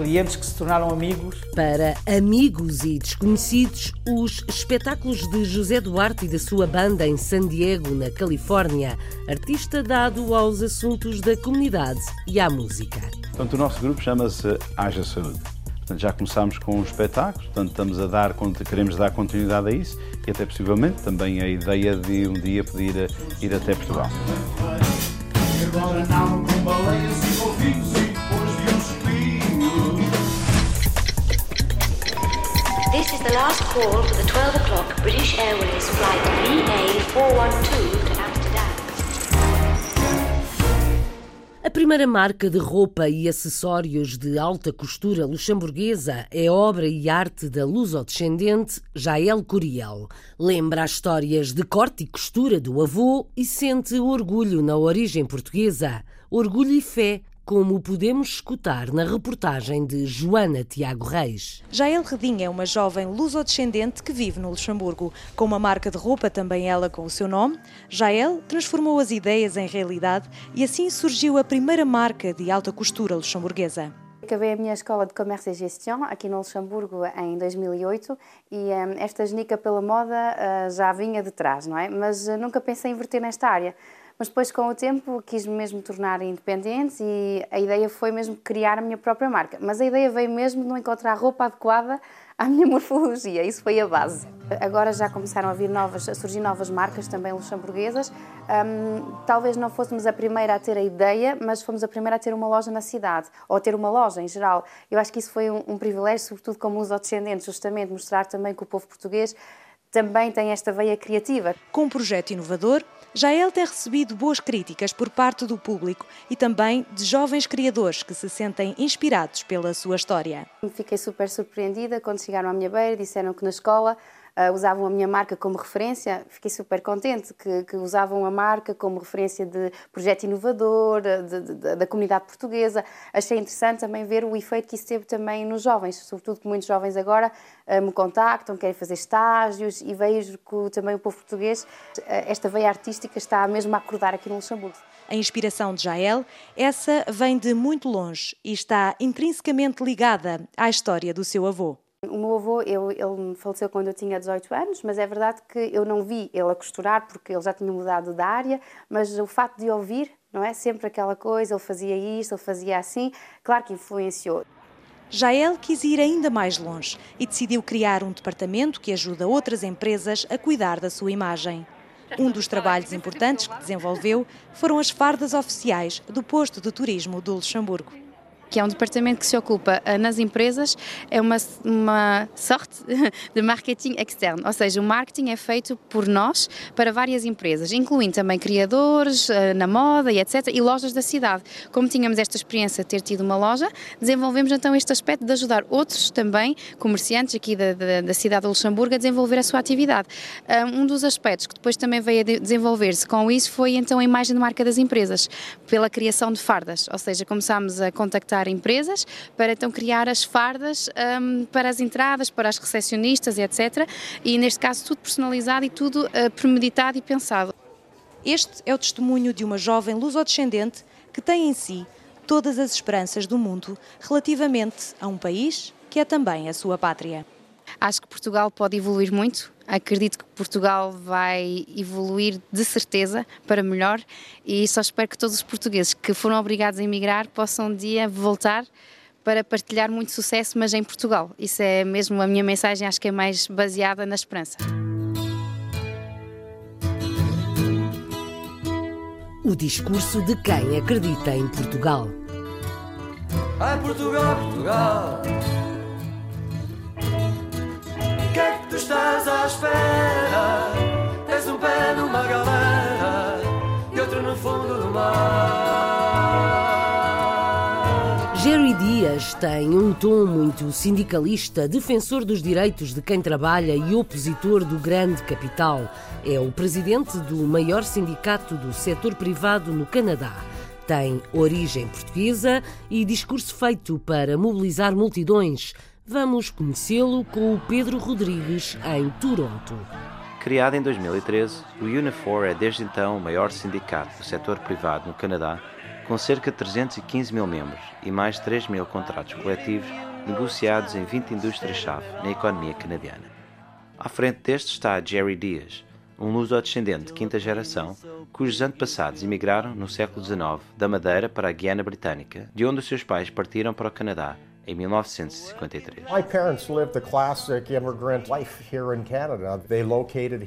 clientes 0.02 0.36
que 0.36 0.46
se 0.46 0.56
tornaram 0.56 0.90
amigos. 0.90 1.36
Para 1.56 1.96
amigos 2.08 2.84
e 2.84 2.98
desconhecidos, 2.98 3.94
os 4.08 4.44
espetáculos 4.48 5.30
de 5.30 5.46
José 5.46 5.80
Duarte 5.80 6.26
e 6.26 6.28
da 6.28 6.40
sua 6.40 6.66
banda 6.66 7.06
em 7.06 7.16
San 7.18 7.48
Diego, 7.48 7.94
na 7.94 8.10
Califórnia, 8.10 8.98
artista 9.30 9.84
dado 9.84 10.34
aos 10.34 10.64
assuntos 10.64 11.22
da 11.22 11.38
comunidade 11.38 12.00
e 12.28 12.40
à 12.40 12.50
música. 12.50 13.00
Portanto, 13.30 13.54
o 13.54 13.58
nosso 13.58 13.80
grupo 13.80 14.02
chama-se 14.02 14.58
Haja 14.76 15.04
Saúde. 15.04 15.40
Portanto, 15.78 16.00
já 16.00 16.12
começámos 16.12 16.58
com 16.58 16.80
os 16.80 16.88
espetáculos, 16.88 17.46
portanto, 17.48 17.70
estamos 17.70 18.00
a 18.00 18.08
dar, 18.08 18.36
queremos 18.68 18.96
dar 18.96 19.12
continuidade 19.12 19.68
a 19.68 19.72
isso 19.72 20.00
e 20.26 20.32
até 20.32 20.46
possivelmente 20.46 21.04
também 21.04 21.42
a 21.42 21.48
ideia 21.48 21.96
de 21.96 22.28
um 22.28 22.34
dia 22.34 22.64
poder 22.64 23.12
ir 23.40 23.54
até 23.54 23.76
Portugal. 23.76 24.10
Agora 25.68 26.06
não 26.08 26.44
com 26.44 26.60
baleias 26.64 27.24
e 27.24 27.40
golfinhos 27.40 28.01
Is 33.14 33.20
the 33.20 33.34
last 33.34 33.62
call 33.74 34.04
for 34.04 34.16
the 34.16 34.24
12 34.24 34.56
o'clock 34.56 35.02
British 35.02 35.38
Airways 35.38 35.90
flight 35.90 36.22
VA412 36.46 37.66
to 37.66 38.62
A 41.62 41.70
primeira 41.70 42.08
marca 42.08 42.50
de 42.50 42.58
roupa 42.58 43.10
e 43.10 43.28
acessórios 43.28 44.18
de 44.18 44.40
alta 44.40 44.72
costura 44.72 45.26
luxemburguesa 45.26 46.26
é 46.32 46.50
obra 46.50 46.88
e 46.88 47.10
arte 47.10 47.50
da 47.50 47.66
luso-descendente 47.66 48.80
Jael 48.96 49.44
Curiel. 49.44 50.08
Lembra 50.40 50.84
as 50.84 50.92
histórias 50.92 51.52
de 51.52 51.64
corte 51.64 52.06
e 52.06 52.08
costura 52.08 52.62
do 52.62 52.82
avô 52.82 53.28
e 53.36 53.44
sente 53.44 54.00
orgulho 54.00 54.62
na 54.62 54.78
origem 54.78 55.26
portuguesa, 55.26 56.02
orgulho 56.30 56.72
e 56.72 56.82
fé 56.82 57.22
como 57.52 57.82
podemos 57.82 58.30
escutar 58.30 58.94
na 58.94 59.04
reportagem 59.04 59.86
de 59.86 60.06
Joana 60.06 60.64
Tiago 60.64 61.04
Reis. 61.04 61.62
Jael 61.70 62.02
Redim 62.02 62.42
é 62.42 62.50
uma 62.50 62.66
jovem 62.66 63.06
lusodescendente 63.06 64.02
que 64.02 64.14
vive 64.14 64.40
no 64.40 64.52
Luxemburgo. 64.52 65.12
Com 65.36 65.44
uma 65.44 65.60
marca 65.60 65.92
de 65.92 65.98
roupa, 65.98 66.30
também 66.30 66.70
ela 66.70 66.90
com 66.90 67.04
o 67.04 67.10
seu 67.10 67.28
nome, 67.28 67.60
Jael 67.90 68.42
transformou 68.48 68.98
as 69.00 69.12
ideias 69.12 69.58
em 69.58 69.68
realidade 69.68 70.30
e 70.56 70.64
assim 70.64 70.90
surgiu 70.90 71.38
a 71.38 71.44
primeira 71.44 71.84
marca 71.84 72.34
de 72.34 72.50
alta 72.50 72.72
costura 72.72 73.18
luxemburguesa. 73.18 73.94
Acabei 74.24 74.54
a 74.54 74.56
minha 74.56 74.72
escola 74.72 75.06
de 75.06 75.14
Comércio 75.14 75.52
e 75.52 75.54
Gestão 75.54 76.06
aqui 76.06 76.30
no 76.30 76.38
Luxemburgo 76.38 77.06
em 77.18 77.38
2008 77.38 78.18
e 78.50 78.56
um, 78.56 78.92
esta 78.98 79.26
genica 79.26 79.58
pela 79.58 79.82
moda 79.82 80.16
uh, 80.16 80.70
já 80.70 80.94
vinha 80.94 81.22
de 81.22 81.32
trás, 81.32 81.68
não 81.68 81.78
é? 81.78 81.90
Mas 81.90 82.30
uh, 82.30 82.38
nunca 82.38 82.62
pensei 82.62 82.92
em 82.92 82.94
inverter 82.94 83.20
nesta 83.20 83.50
área. 83.50 83.76
Mas 84.18 84.28
depois, 84.28 84.52
com 84.52 84.68
o 84.68 84.76
tempo, 84.76 85.22
quis 85.26 85.46
mesmo 85.46 85.82
tornar 85.82 86.22
independente 86.22 86.98
e 87.02 87.46
a 87.50 87.60
ideia 87.60 87.90
foi 87.90 88.12
mesmo 88.12 88.36
criar 88.36 88.78
a 88.78 88.82
minha 88.82 88.98
própria 88.98 89.30
marca. 89.30 89.58
Mas 89.60 89.82
a 89.82 89.86
ideia 89.86 90.10
veio 90.10 90.30
mesmo 90.30 90.62
de 90.64 90.70
não 90.70 90.78
encontrar 90.78 91.16
roupa 91.16 91.46
adequada 91.46 92.00
à 92.38 92.46
minha 92.46 92.66
morfologia, 92.68 93.44
isso 93.44 93.62
foi 93.64 93.80
a 93.80 93.88
base. 93.88 94.28
Agora 94.60 94.92
já 94.92 95.10
começaram 95.10 95.48
a 95.48 95.54
vir 95.54 95.70
novas, 95.70 96.10
a 96.10 96.16
surgir 96.16 96.40
novas 96.40 96.70
marcas 96.70 97.08
também 97.08 97.32
luxemburguesas. 97.32 98.12
Um, 98.12 99.16
talvez 99.26 99.56
não 99.56 99.70
fôssemos 99.70 100.06
a 100.06 100.12
primeira 100.12 100.56
a 100.56 100.60
ter 100.60 100.78
a 100.78 100.82
ideia, 100.82 101.38
mas 101.40 101.62
fomos 101.62 101.84
a 101.84 101.88
primeira 101.88 102.18
a 102.18 102.20
ter 102.20 102.34
uma 102.34 102.48
loja 102.48 102.70
na 102.70 102.82
cidade, 102.82 103.30
ou 103.48 103.56
a 103.56 103.60
ter 103.60 103.74
uma 103.74 103.90
loja 103.90 104.22
em 104.22 104.28
geral. 104.28 104.66
Eu 104.90 105.00
acho 105.00 105.14
que 105.14 105.20
isso 105.20 105.32
foi 105.32 105.50
um, 105.50 105.64
um 105.68 105.78
privilégio, 105.78 106.28
sobretudo 106.28 106.58
como 106.58 106.80
os 106.80 106.90
descendentes, 106.90 107.46
justamente 107.46 107.92
mostrar 107.92 108.26
também 108.26 108.54
que 108.54 108.64
o 108.64 108.66
povo 108.66 108.88
português 108.88 109.36
também 109.92 110.32
tem 110.32 110.50
esta 110.50 110.72
veia 110.72 110.98
criativa. 110.98 111.54
Com 111.72 111.84
um 111.84 111.90
projeto 111.90 112.32
inovador, 112.32 112.84
já 113.14 113.34
ele 113.34 113.52
tem 113.52 113.66
recebido 113.66 114.16
boas 114.16 114.40
críticas 114.40 114.94
por 114.94 115.10
parte 115.10 115.46
do 115.46 115.58
público 115.58 116.06
e 116.30 116.36
também 116.36 116.86
de 116.94 117.04
jovens 117.04 117.46
criadores 117.46 118.04
que 118.04 118.14
se 118.14 118.30
sentem 118.30 118.74
inspirados 118.78 119.44
pela 119.44 119.74
sua 119.74 119.96
história. 119.96 120.48
Fiquei 120.74 120.98
super 120.98 121.30
surpreendida 121.30 122.00
quando 122.00 122.22
chegaram 122.22 122.50
à 122.50 122.54
minha 122.54 122.70
beira 122.70 122.96
disseram 122.96 123.34
que 123.34 123.44
na 123.44 123.50
escola 123.50 123.98
uh, 124.38 124.54
usavam 124.54 124.86
a 124.86 124.90
minha 124.90 125.08
marca 125.08 125.36
como 125.36 125.58
referência. 125.58 126.26
Fiquei 126.30 126.50
super 126.50 126.82
contente 126.82 127.34
que, 127.34 127.64
que 127.64 127.76
usavam 127.78 128.26
a 128.26 128.32
marca 128.32 128.74
como 128.74 129.00
referência 129.00 129.46
de 129.46 129.72
projeto 129.92 130.24
inovador, 130.24 131.02
de, 131.02 131.40
de, 131.42 131.76
da 131.76 131.88
comunidade 131.88 132.26
portuguesa. 132.26 132.84
Achei 133.14 133.38
interessante 133.38 133.80
também 133.80 134.06
ver 134.06 134.24
o 134.24 134.36
efeito 134.36 134.68
que 134.68 134.76
isso 134.76 134.88
teve 134.88 135.06
também 135.06 135.46
nos 135.46 135.62
jovens, 135.62 135.96
sobretudo 135.98 136.40
que 136.40 136.48
muitos 136.48 136.68
jovens 136.68 136.98
agora 136.98 137.32
uh, 137.68 137.82
me 137.82 137.92
contactam, 137.92 138.58
querem 138.58 138.74
fazer 138.74 138.94
estágios 138.94 139.82
e 139.82 139.94
vejo 139.94 140.38
que 140.38 140.70
também 140.72 140.96
o 140.96 141.00
povo 141.00 141.18
português, 141.18 141.64
uh, 141.64 142.04
esta 142.06 142.50
veia 142.50 142.70
artística 142.70 143.18
está 143.18 143.48
mesmo 143.48 143.74
a 143.76 143.78
acordar 143.78 144.14
aqui 144.14 144.30
no 144.30 144.36
Luxemburgo. 144.36 144.78
A 145.08 145.16
inspiração 145.16 145.76
de 145.76 145.84
Jael, 145.84 146.26
essa 146.56 147.04
vem 147.10 147.38
de 147.38 147.54
muito 147.54 147.90
longe 147.90 148.34
e 148.46 148.54
está 148.54 148.96
intrinsecamente 148.98 149.84
ligada 149.84 150.48
à 150.56 150.70
história 150.70 151.14
do 151.14 151.26
seu 151.26 151.46
avô. 151.46 151.78
O 152.10 152.18
meu 152.18 152.34
avô, 152.38 152.64
eu, 152.64 152.90
ele 152.90 153.36
faleceu 153.36 153.70
quando 153.70 153.86
eu 153.90 153.94
tinha 153.94 154.18
18 154.20 154.52
anos, 154.56 154.82
mas 154.82 154.98
é 154.98 155.06
verdade 155.06 155.40
que 155.48 155.70
eu 155.72 155.86
não 155.86 156.02
vi 156.02 156.32
ele 156.34 156.50
a 156.50 156.56
costurar 156.56 157.08
porque 157.08 157.32
ele 157.32 157.42
já 157.44 157.54
tinha 157.54 157.72
mudado 157.72 158.12
de 158.12 158.22
área, 158.24 158.60
mas 158.90 159.20
o 159.20 159.28
facto 159.28 159.60
de 159.60 159.70
ouvir, 159.70 160.12
não 160.34 160.44
é? 160.44 160.52
Sempre 160.52 160.88
aquela 160.88 161.16
coisa, 161.16 161.54
ele 161.54 161.60
fazia 161.60 161.96
isto, 161.96 162.32
ele 162.32 162.42
fazia 162.42 162.80
assim, 162.80 163.12
claro 163.44 163.66
que 163.66 163.74
influenciou. 163.74 164.44
Jael 165.12 165.60
quis 165.60 165.84
ir 165.84 166.00
ainda 166.00 166.32
mais 166.32 166.58
longe 166.58 166.98
e 167.20 167.28
decidiu 167.28 167.62
criar 167.62 168.02
um 168.02 168.12
departamento 168.12 168.82
que 168.82 168.92
ajuda 168.92 169.28
outras 169.28 169.62
empresas 169.62 170.26
a 170.28 170.40
cuidar 170.40 170.80
da 170.80 170.90
sua 170.90 171.12
imagem. 171.12 171.68
Um 172.18 172.32
dos 172.32 172.48
trabalhos 172.48 172.94
importantes 172.94 173.46
que 173.46 173.60
desenvolveu 173.60 174.26
foram 174.54 174.80
as 174.80 174.90
fardas 174.90 175.36
oficiais 175.36 176.02
do 176.10 176.24
posto 176.24 176.60
de 176.60 176.72
turismo 176.72 177.22
do 177.22 177.36
Luxemburgo 177.36 178.02
que 178.52 178.60
é 178.60 178.64
um 178.64 178.68
departamento 178.68 179.22
que 179.22 179.26
se 179.26 179.36
ocupa 179.38 179.82
eh, 179.86 179.98
nas 179.98 180.20
empresas, 180.20 180.78
é 181.10 181.22
uma, 181.22 181.38
uma 181.64 182.30
sorte 182.36 182.84
de 183.34 183.42
marketing 183.42 183.96
externo, 183.98 184.44
ou 184.46 184.54
seja, 184.54 184.82
o 184.82 184.84
marketing 184.84 185.30
é 185.30 185.38
feito 185.38 185.78
por 185.90 186.06
nós 186.06 186.50
para 186.76 186.92
várias 186.92 187.24
empresas, 187.24 187.72
incluindo 187.72 188.14
também 188.14 188.38
criadores 188.38 189.30
eh, 189.30 189.54
na 189.54 189.66
moda 189.66 190.12
e 190.12 190.20
etc. 190.20 190.48
e 190.54 190.60
lojas 190.60 190.92
da 190.92 191.02
cidade. 191.02 191.44
Como 191.72 191.88
tínhamos 191.88 192.20
esta 192.20 192.36
experiência 192.36 192.84
de 192.84 192.90
ter 192.90 193.00
tido 193.00 193.22
uma 193.22 193.38
loja, 193.38 193.70
desenvolvemos 194.00 194.52
então 194.52 194.76
este 194.76 194.92
aspecto 194.92 195.26
de 195.26 195.32
ajudar 195.32 195.64
outros 195.70 196.12
também, 196.12 196.56
comerciantes 196.78 197.34
aqui 197.36 197.56
da, 197.56 197.74
da, 197.74 198.02
da 198.02 198.14
cidade 198.14 198.42
de 198.42 198.48
Luxemburgo, 198.48 198.96
a 198.96 198.98
desenvolver 198.98 199.40
a 199.40 199.44
sua 199.44 199.60
atividade. 199.60 200.10
Eh, 200.46 200.66
um 200.66 200.86
dos 200.86 201.06
aspectos 201.06 201.48
que 201.48 201.54
depois 201.54 201.78
também 201.78 202.02
veio 202.02 202.20
a 202.20 202.24
desenvolver-se 202.24 203.08
com 203.08 203.32
isso 203.32 203.50
foi 203.50 203.76
então 203.76 203.98
a 204.00 204.04
imagem 204.04 204.36
de 204.36 204.42
marca 204.42 204.66
das 204.66 204.78
empresas, 204.78 205.30
pela 205.68 205.90
criação 205.90 206.34
de 206.34 206.42
fardas, 206.42 206.90
ou 206.92 206.98
seja, 206.98 207.24
começámos 207.24 207.80
a 207.80 207.92
contactar 207.92 208.41
empresas 208.48 209.06
para 209.36 209.54
então 209.54 209.72
criar 209.72 210.08
as 210.08 210.24
fardas 210.24 210.90
um, 211.20 211.46
para 211.46 211.70
as 211.70 211.80
entradas, 211.80 212.30
para 212.30 212.50
as 212.50 212.58
recepcionistas, 212.58 213.38
etc. 213.38 213.88
E 214.24 214.38
neste 214.38 214.60
caso 214.60 214.86
tudo 214.86 215.00
personalizado 215.00 215.66
e 215.66 215.70
tudo 215.70 216.06
uh, 216.06 216.32
premeditado 216.36 216.98
e 216.98 217.02
pensado. 217.02 217.54
Este 218.26 218.62
é 218.66 218.74
o 218.74 218.78
testemunho 218.78 219.34
de 219.34 219.44
uma 219.44 219.58
jovem 219.58 219.96
lusodescendente 219.96 220.86
que 221.12 221.22
tem 221.22 221.50
em 221.50 221.54
si 221.54 221.86
todas 222.28 222.60
as 222.60 222.74
esperanças 222.74 223.26
do 223.26 223.38
mundo 223.38 223.78
relativamente 224.00 224.94
a 225.02 225.08
um 225.08 225.18
país 225.18 225.74
que 225.90 226.00
é 226.00 226.06
também 226.06 226.48
a 226.48 226.54
sua 226.54 226.78
pátria. 226.78 227.26
Acho 227.80 228.02
que 228.02 228.08
Portugal 228.08 228.50
pode 228.50 228.78
evoluir 228.78 229.12
muito. 229.12 229.52
Acredito 229.72 230.18
que 230.18 230.26
Portugal 230.36 230.92
vai 230.92 231.66
evoluir 231.78 232.42
de 232.52 232.66
certeza 232.66 233.26
para 233.48 233.64
melhor 233.64 234.02
e 234.46 234.68
só 234.68 234.82
espero 234.82 235.08
que 235.08 235.18
todos 235.18 235.38
os 235.38 235.42
portugueses 235.42 235.94
que 235.94 236.14
foram 236.14 236.38
obrigados 236.38 236.78
a 236.78 236.84
emigrar 236.84 237.30
possam 237.30 237.68
um 237.68 237.76
dia 237.76 238.06
voltar 238.10 238.66
para 239.24 239.46
partilhar 239.46 239.90
muito 239.90 240.12
sucesso, 240.12 240.60
mas 240.60 240.74
em 240.74 240.84
Portugal. 240.84 241.32
Isso 241.40 241.62
é 241.62 241.86
mesmo 241.86 242.22
a 242.22 242.28
minha 242.28 242.44
mensagem, 242.44 242.86
acho 242.86 243.00
que 243.00 243.08
é 243.08 243.12
mais 243.14 243.48
baseada 243.48 244.06
na 244.06 244.16
esperança. 244.16 244.58
O 249.46 249.56
discurso 249.56 250.22
de 250.26 250.36
quem 250.42 250.80
acredita 250.80 251.34
em 251.34 251.48
Portugal. 251.48 252.10
Ai, 253.58 253.80
Portugal, 253.80 254.36
Portugal 254.36 255.22
que 258.32 258.40
é 258.40 258.58
que 258.60 258.68
tu 258.68 258.76
estás 258.78 259.28
à 259.28 259.46
espera? 259.46 260.72
Tens 261.28 261.48
um 261.48 261.58
pé 261.58 261.94
numa 261.96 262.24
galera 262.24 263.42
e 263.94 264.00
outro 264.00 264.22
no 264.22 264.34
fundo 264.36 264.82
do 264.82 264.90
mar. 264.90 265.82
Jerry 268.38 268.74
Dias 268.74 269.34
tem 269.36 269.70
um 269.70 269.94
tom 269.94 270.26
muito 270.26 270.72
sindicalista, 270.72 271.68
defensor 271.68 272.24
dos 272.26 272.42
direitos 272.42 272.94
de 272.94 273.02
quem 273.02 273.22
trabalha 273.22 273.76
e 273.76 273.94
opositor 273.94 274.64
do 274.64 274.80
grande 274.80 275.22
capital. 275.24 275.92
É 276.26 276.40
o 276.40 276.52
presidente 276.52 277.18
do 277.20 277.36
maior 277.46 277.84
sindicato 277.84 278.56
do 278.56 278.74
setor 278.74 279.14
privado 279.16 279.72
no 279.74 279.86
Canadá. 279.86 280.34
Tem 280.88 281.22
origem 281.32 281.88
portuguesa 281.88 282.64
e 282.90 283.06
discurso 283.06 283.54
feito 283.54 284.00
para 284.00 284.38
mobilizar 284.38 284.96
multidões. 284.96 285.74
Vamos 286.06 286.50
conhecê-lo 286.50 287.24
com 287.24 287.54
o 287.54 287.60
Pedro 287.60 288.00
Rodrigues 288.00 288.76
em 288.84 289.10
Toronto. 289.22 289.78
Criado 290.40 290.76
em 290.76 290.82
2013, 290.82 291.64
o 291.80 291.86
Unifor 291.86 292.46
é 292.46 292.56
desde 292.56 292.84
então 292.84 293.18
o 293.18 293.22
maior 293.22 293.52
sindicato 293.52 294.18
do 294.18 294.24
setor 294.24 294.58
privado 294.60 295.08
no 295.08 295.14
Canadá, 295.14 295.62
com 296.08 296.18
cerca 296.18 296.50
de 296.50 296.58
315 296.58 297.32
mil 297.32 297.46
membros 297.46 297.80
e 298.02 298.10
mais 298.10 298.36
de 298.36 298.42
3 298.42 298.68
mil 298.68 298.84
contratos 298.86 299.36
coletivos 299.36 299.88
negociados 300.28 300.96
em 300.96 301.06
20 301.06 301.36
indústrias-chave 301.36 302.06
na 302.24 302.32
economia 302.32 302.74
canadiana. 302.74 303.32
À 303.98 304.10
frente 304.10 304.40
deste 304.44 304.74
está 304.74 305.00
Jerry 305.00 305.36
Dias, 305.36 305.86
um 306.18 306.32
luso-descendente 306.32 307.06
de 307.06 307.14
quinta 307.14 307.40
geração, 307.40 307.96
cujos 308.34 308.60
antepassados 308.60 309.22
emigraram 309.22 309.76
no 309.76 309.88
século 309.88 310.26
XIX 310.26 310.60
da 310.76 310.88
Madeira 310.88 311.30
para 311.30 311.50
a 311.50 311.52
Guiana 311.52 311.84
Britânica, 311.84 312.50
de 312.56 312.66
onde 312.66 312.80
os 312.80 312.88
seus 312.88 313.04
pais 313.04 313.30
partiram 313.30 313.72
para 313.72 313.88
o 313.88 313.92
Canadá 313.92 314.36
em 314.66 314.76
1953. 314.76 316.06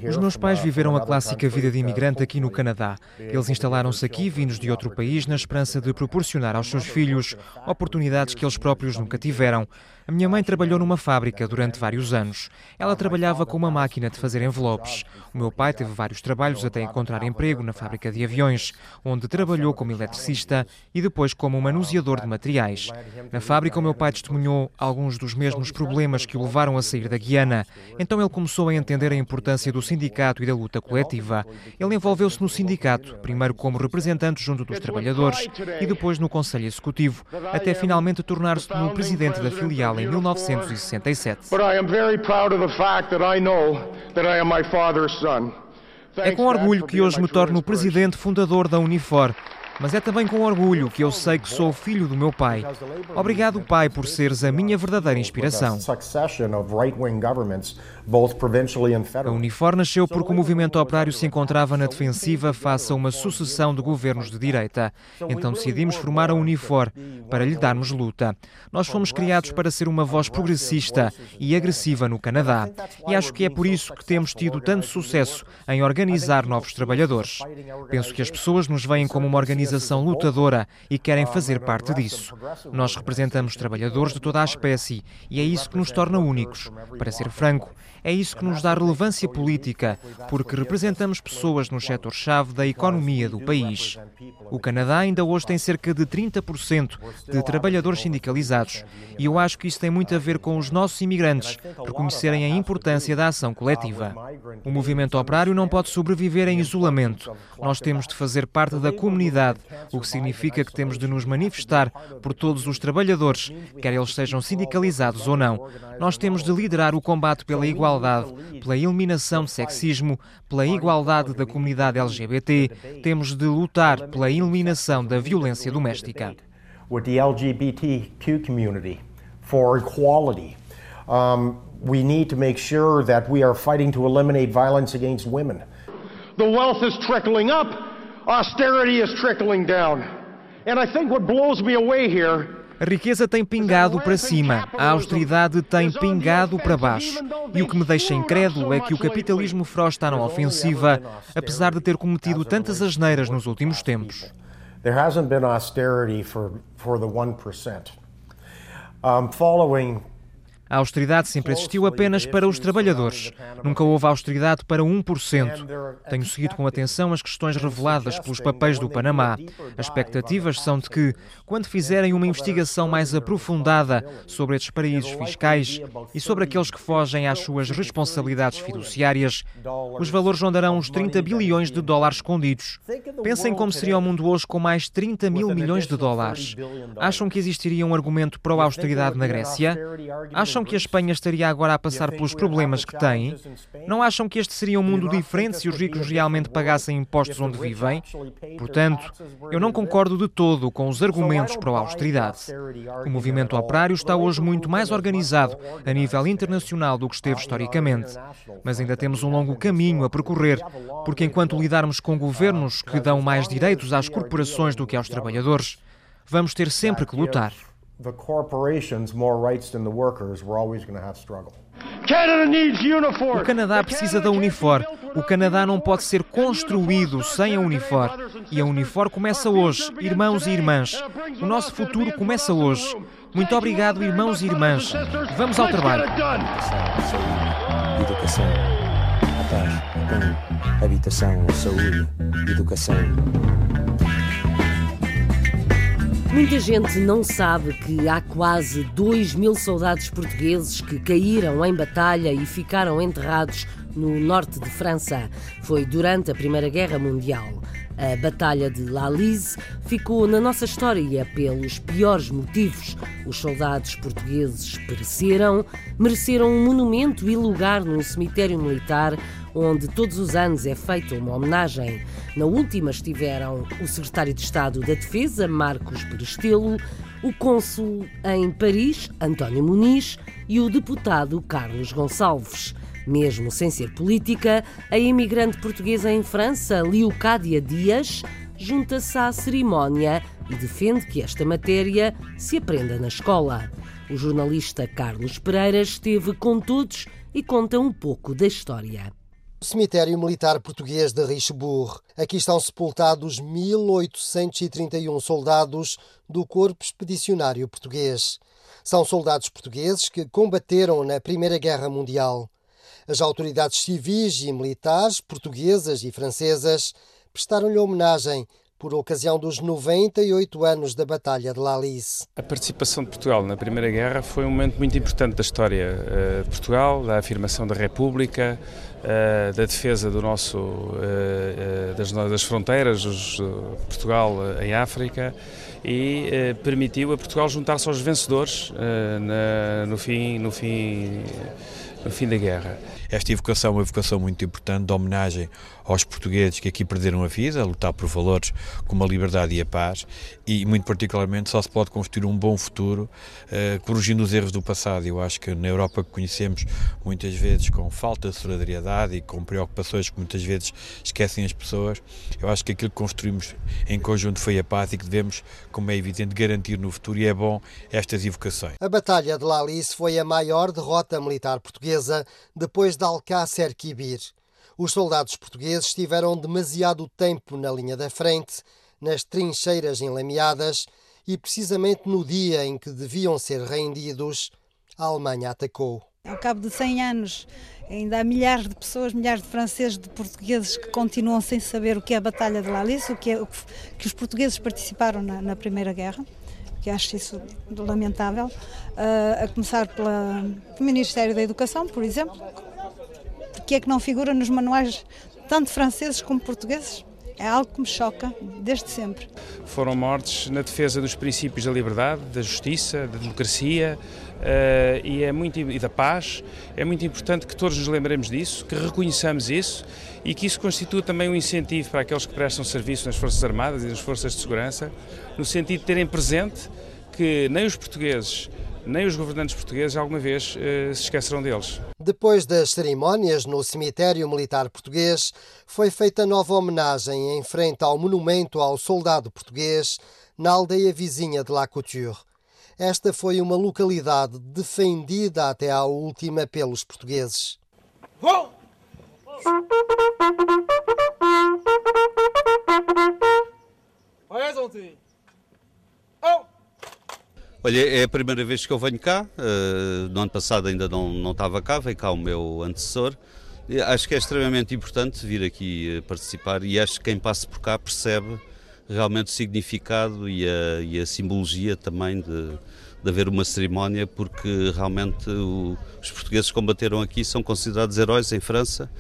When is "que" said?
8.35-8.45, 26.27-26.37, 46.87-47.01, 50.89-51.03, 51.39-51.49, 73.33-73.45, 73.95-74.05, 78.13-78.23, 85.71-85.79, 88.37-88.45, 99.59-99.67, 110.01-110.09, 110.63-110.73, 147.67-147.79, 148.81-148.93, 170.89-171.15, 176.71-176.81, 187.29-187.39, 190.63-190.75, 192.85-192.97, 194.29-194.39, 207.09-207.15, 212.83-213.01, 214.87-214.97, 217.07-217.17, 247.75-248.09, 250.81-250.99, 291.07-291.23, 310.11-310.27, 346.61-346.69, 355.41-355.55, 356.03-356.11, 360.09-360.19, 362.65-362.73, 362.91-362.97, 364.99-365.05, 382.77-382.91, 390.77-390.89, 392.03-392.15, 393.17-393.31, 393.99-394.07, 396.85-396.91, 403.65-403.75, 403.81-403.89, 407.73-407.81, 417.45-417.57, 418.65-418.77, 420.33-420.47, 422.25-422.33, 427.17-427.49, 458.67-458.73, 464.07-464.15, 466.99-467.05, 476.51-476.55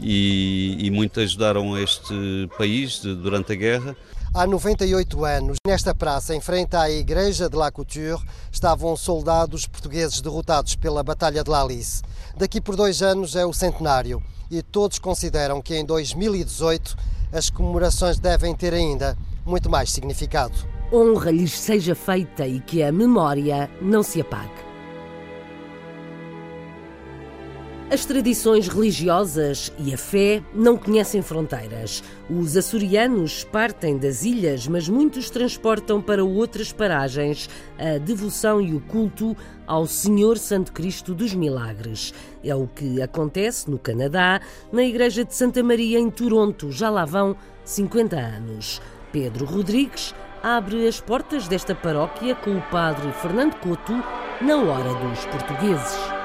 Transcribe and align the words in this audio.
e, 0.00 0.78
e 0.80 0.90
muito 0.90 1.20
ajudaram 1.20 1.76
este 1.76 2.48
país 2.56 3.02
de, 3.02 3.14
durante 3.14 3.52
a 3.52 3.54
guerra. 3.54 3.94
Há 4.34 4.46
98 4.46 5.24
anos, 5.24 5.56
nesta 5.66 5.94
praça, 5.94 6.34
em 6.34 6.40
frente 6.40 6.76
à 6.76 6.90
igreja 6.90 7.48
de 7.48 7.56
La 7.56 7.70
Couture, 7.70 8.22
estavam 8.52 8.94
soldados 8.94 9.66
portugueses 9.66 10.20
derrotados 10.20 10.76
pela 10.76 11.02
Batalha 11.02 11.42
de 11.42 11.50
Lalice. 11.50 12.02
Daqui 12.36 12.60
por 12.60 12.76
dois 12.76 13.02
anos 13.02 13.34
é 13.34 13.46
o 13.46 13.54
centenário 13.54 14.22
e 14.50 14.62
todos 14.62 14.98
consideram 14.98 15.62
que 15.62 15.74
em 15.74 15.84
2018 15.84 16.94
as 17.32 17.48
comemorações 17.48 18.18
devem 18.18 18.54
ter 18.54 18.74
ainda 18.74 19.16
muito 19.46 19.70
mais 19.70 19.90
significado. 19.90 20.54
Honra 20.92 21.30
lhes 21.30 21.58
seja 21.58 21.94
feita 21.94 22.46
e 22.46 22.60
que 22.60 22.82
a 22.82 22.92
memória 22.92 23.70
não 23.80 24.02
se 24.02 24.20
apague. 24.20 24.67
As 27.90 28.04
tradições 28.04 28.68
religiosas 28.68 29.72
e 29.78 29.94
a 29.94 29.96
fé 29.96 30.42
não 30.52 30.76
conhecem 30.76 31.22
fronteiras. 31.22 32.04
Os 32.28 32.54
açorianos 32.54 33.44
partem 33.44 33.96
das 33.96 34.24
ilhas, 34.24 34.68
mas 34.68 34.90
muitos 34.90 35.30
transportam 35.30 36.02
para 36.02 36.22
outras 36.22 36.70
paragens 36.70 37.48
a 37.78 37.96
devoção 37.96 38.60
e 38.60 38.74
o 38.74 38.80
culto 38.80 39.34
ao 39.66 39.86
Senhor 39.86 40.36
Santo 40.36 40.70
Cristo 40.70 41.14
dos 41.14 41.32
Milagres. 41.32 42.12
É 42.44 42.54
o 42.54 42.66
que 42.66 43.00
acontece 43.00 43.70
no 43.70 43.78
Canadá, 43.78 44.42
na 44.70 44.82
Igreja 44.82 45.24
de 45.24 45.34
Santa 45.34 45.62
Maria 45.62 45.98
em 45.98 46.10
Toronto. 46.10 46.70
Já 46.70 46.90
lá 46.90 47.06
vão 47.06 47.34
50 47.64 48.16
anos. 48.16 48.82
Pedro 49.10 49.46
Rodrigues 49.46 50.14
abre 50.42 50.86
as 50.86 51.00
portas 51.00 51.48
desta 51.48 51.74
paróquia 51.74 52.34
com 52.34 52.54
o 52.54 52.62
padre 52.70 53.10
Fernando 53.12 53.54
Couto 53.54 53.94
na 54.42 54.56
hora 54.58 54.92
dos 54.92 55.24
portugueses. 55.24 56.17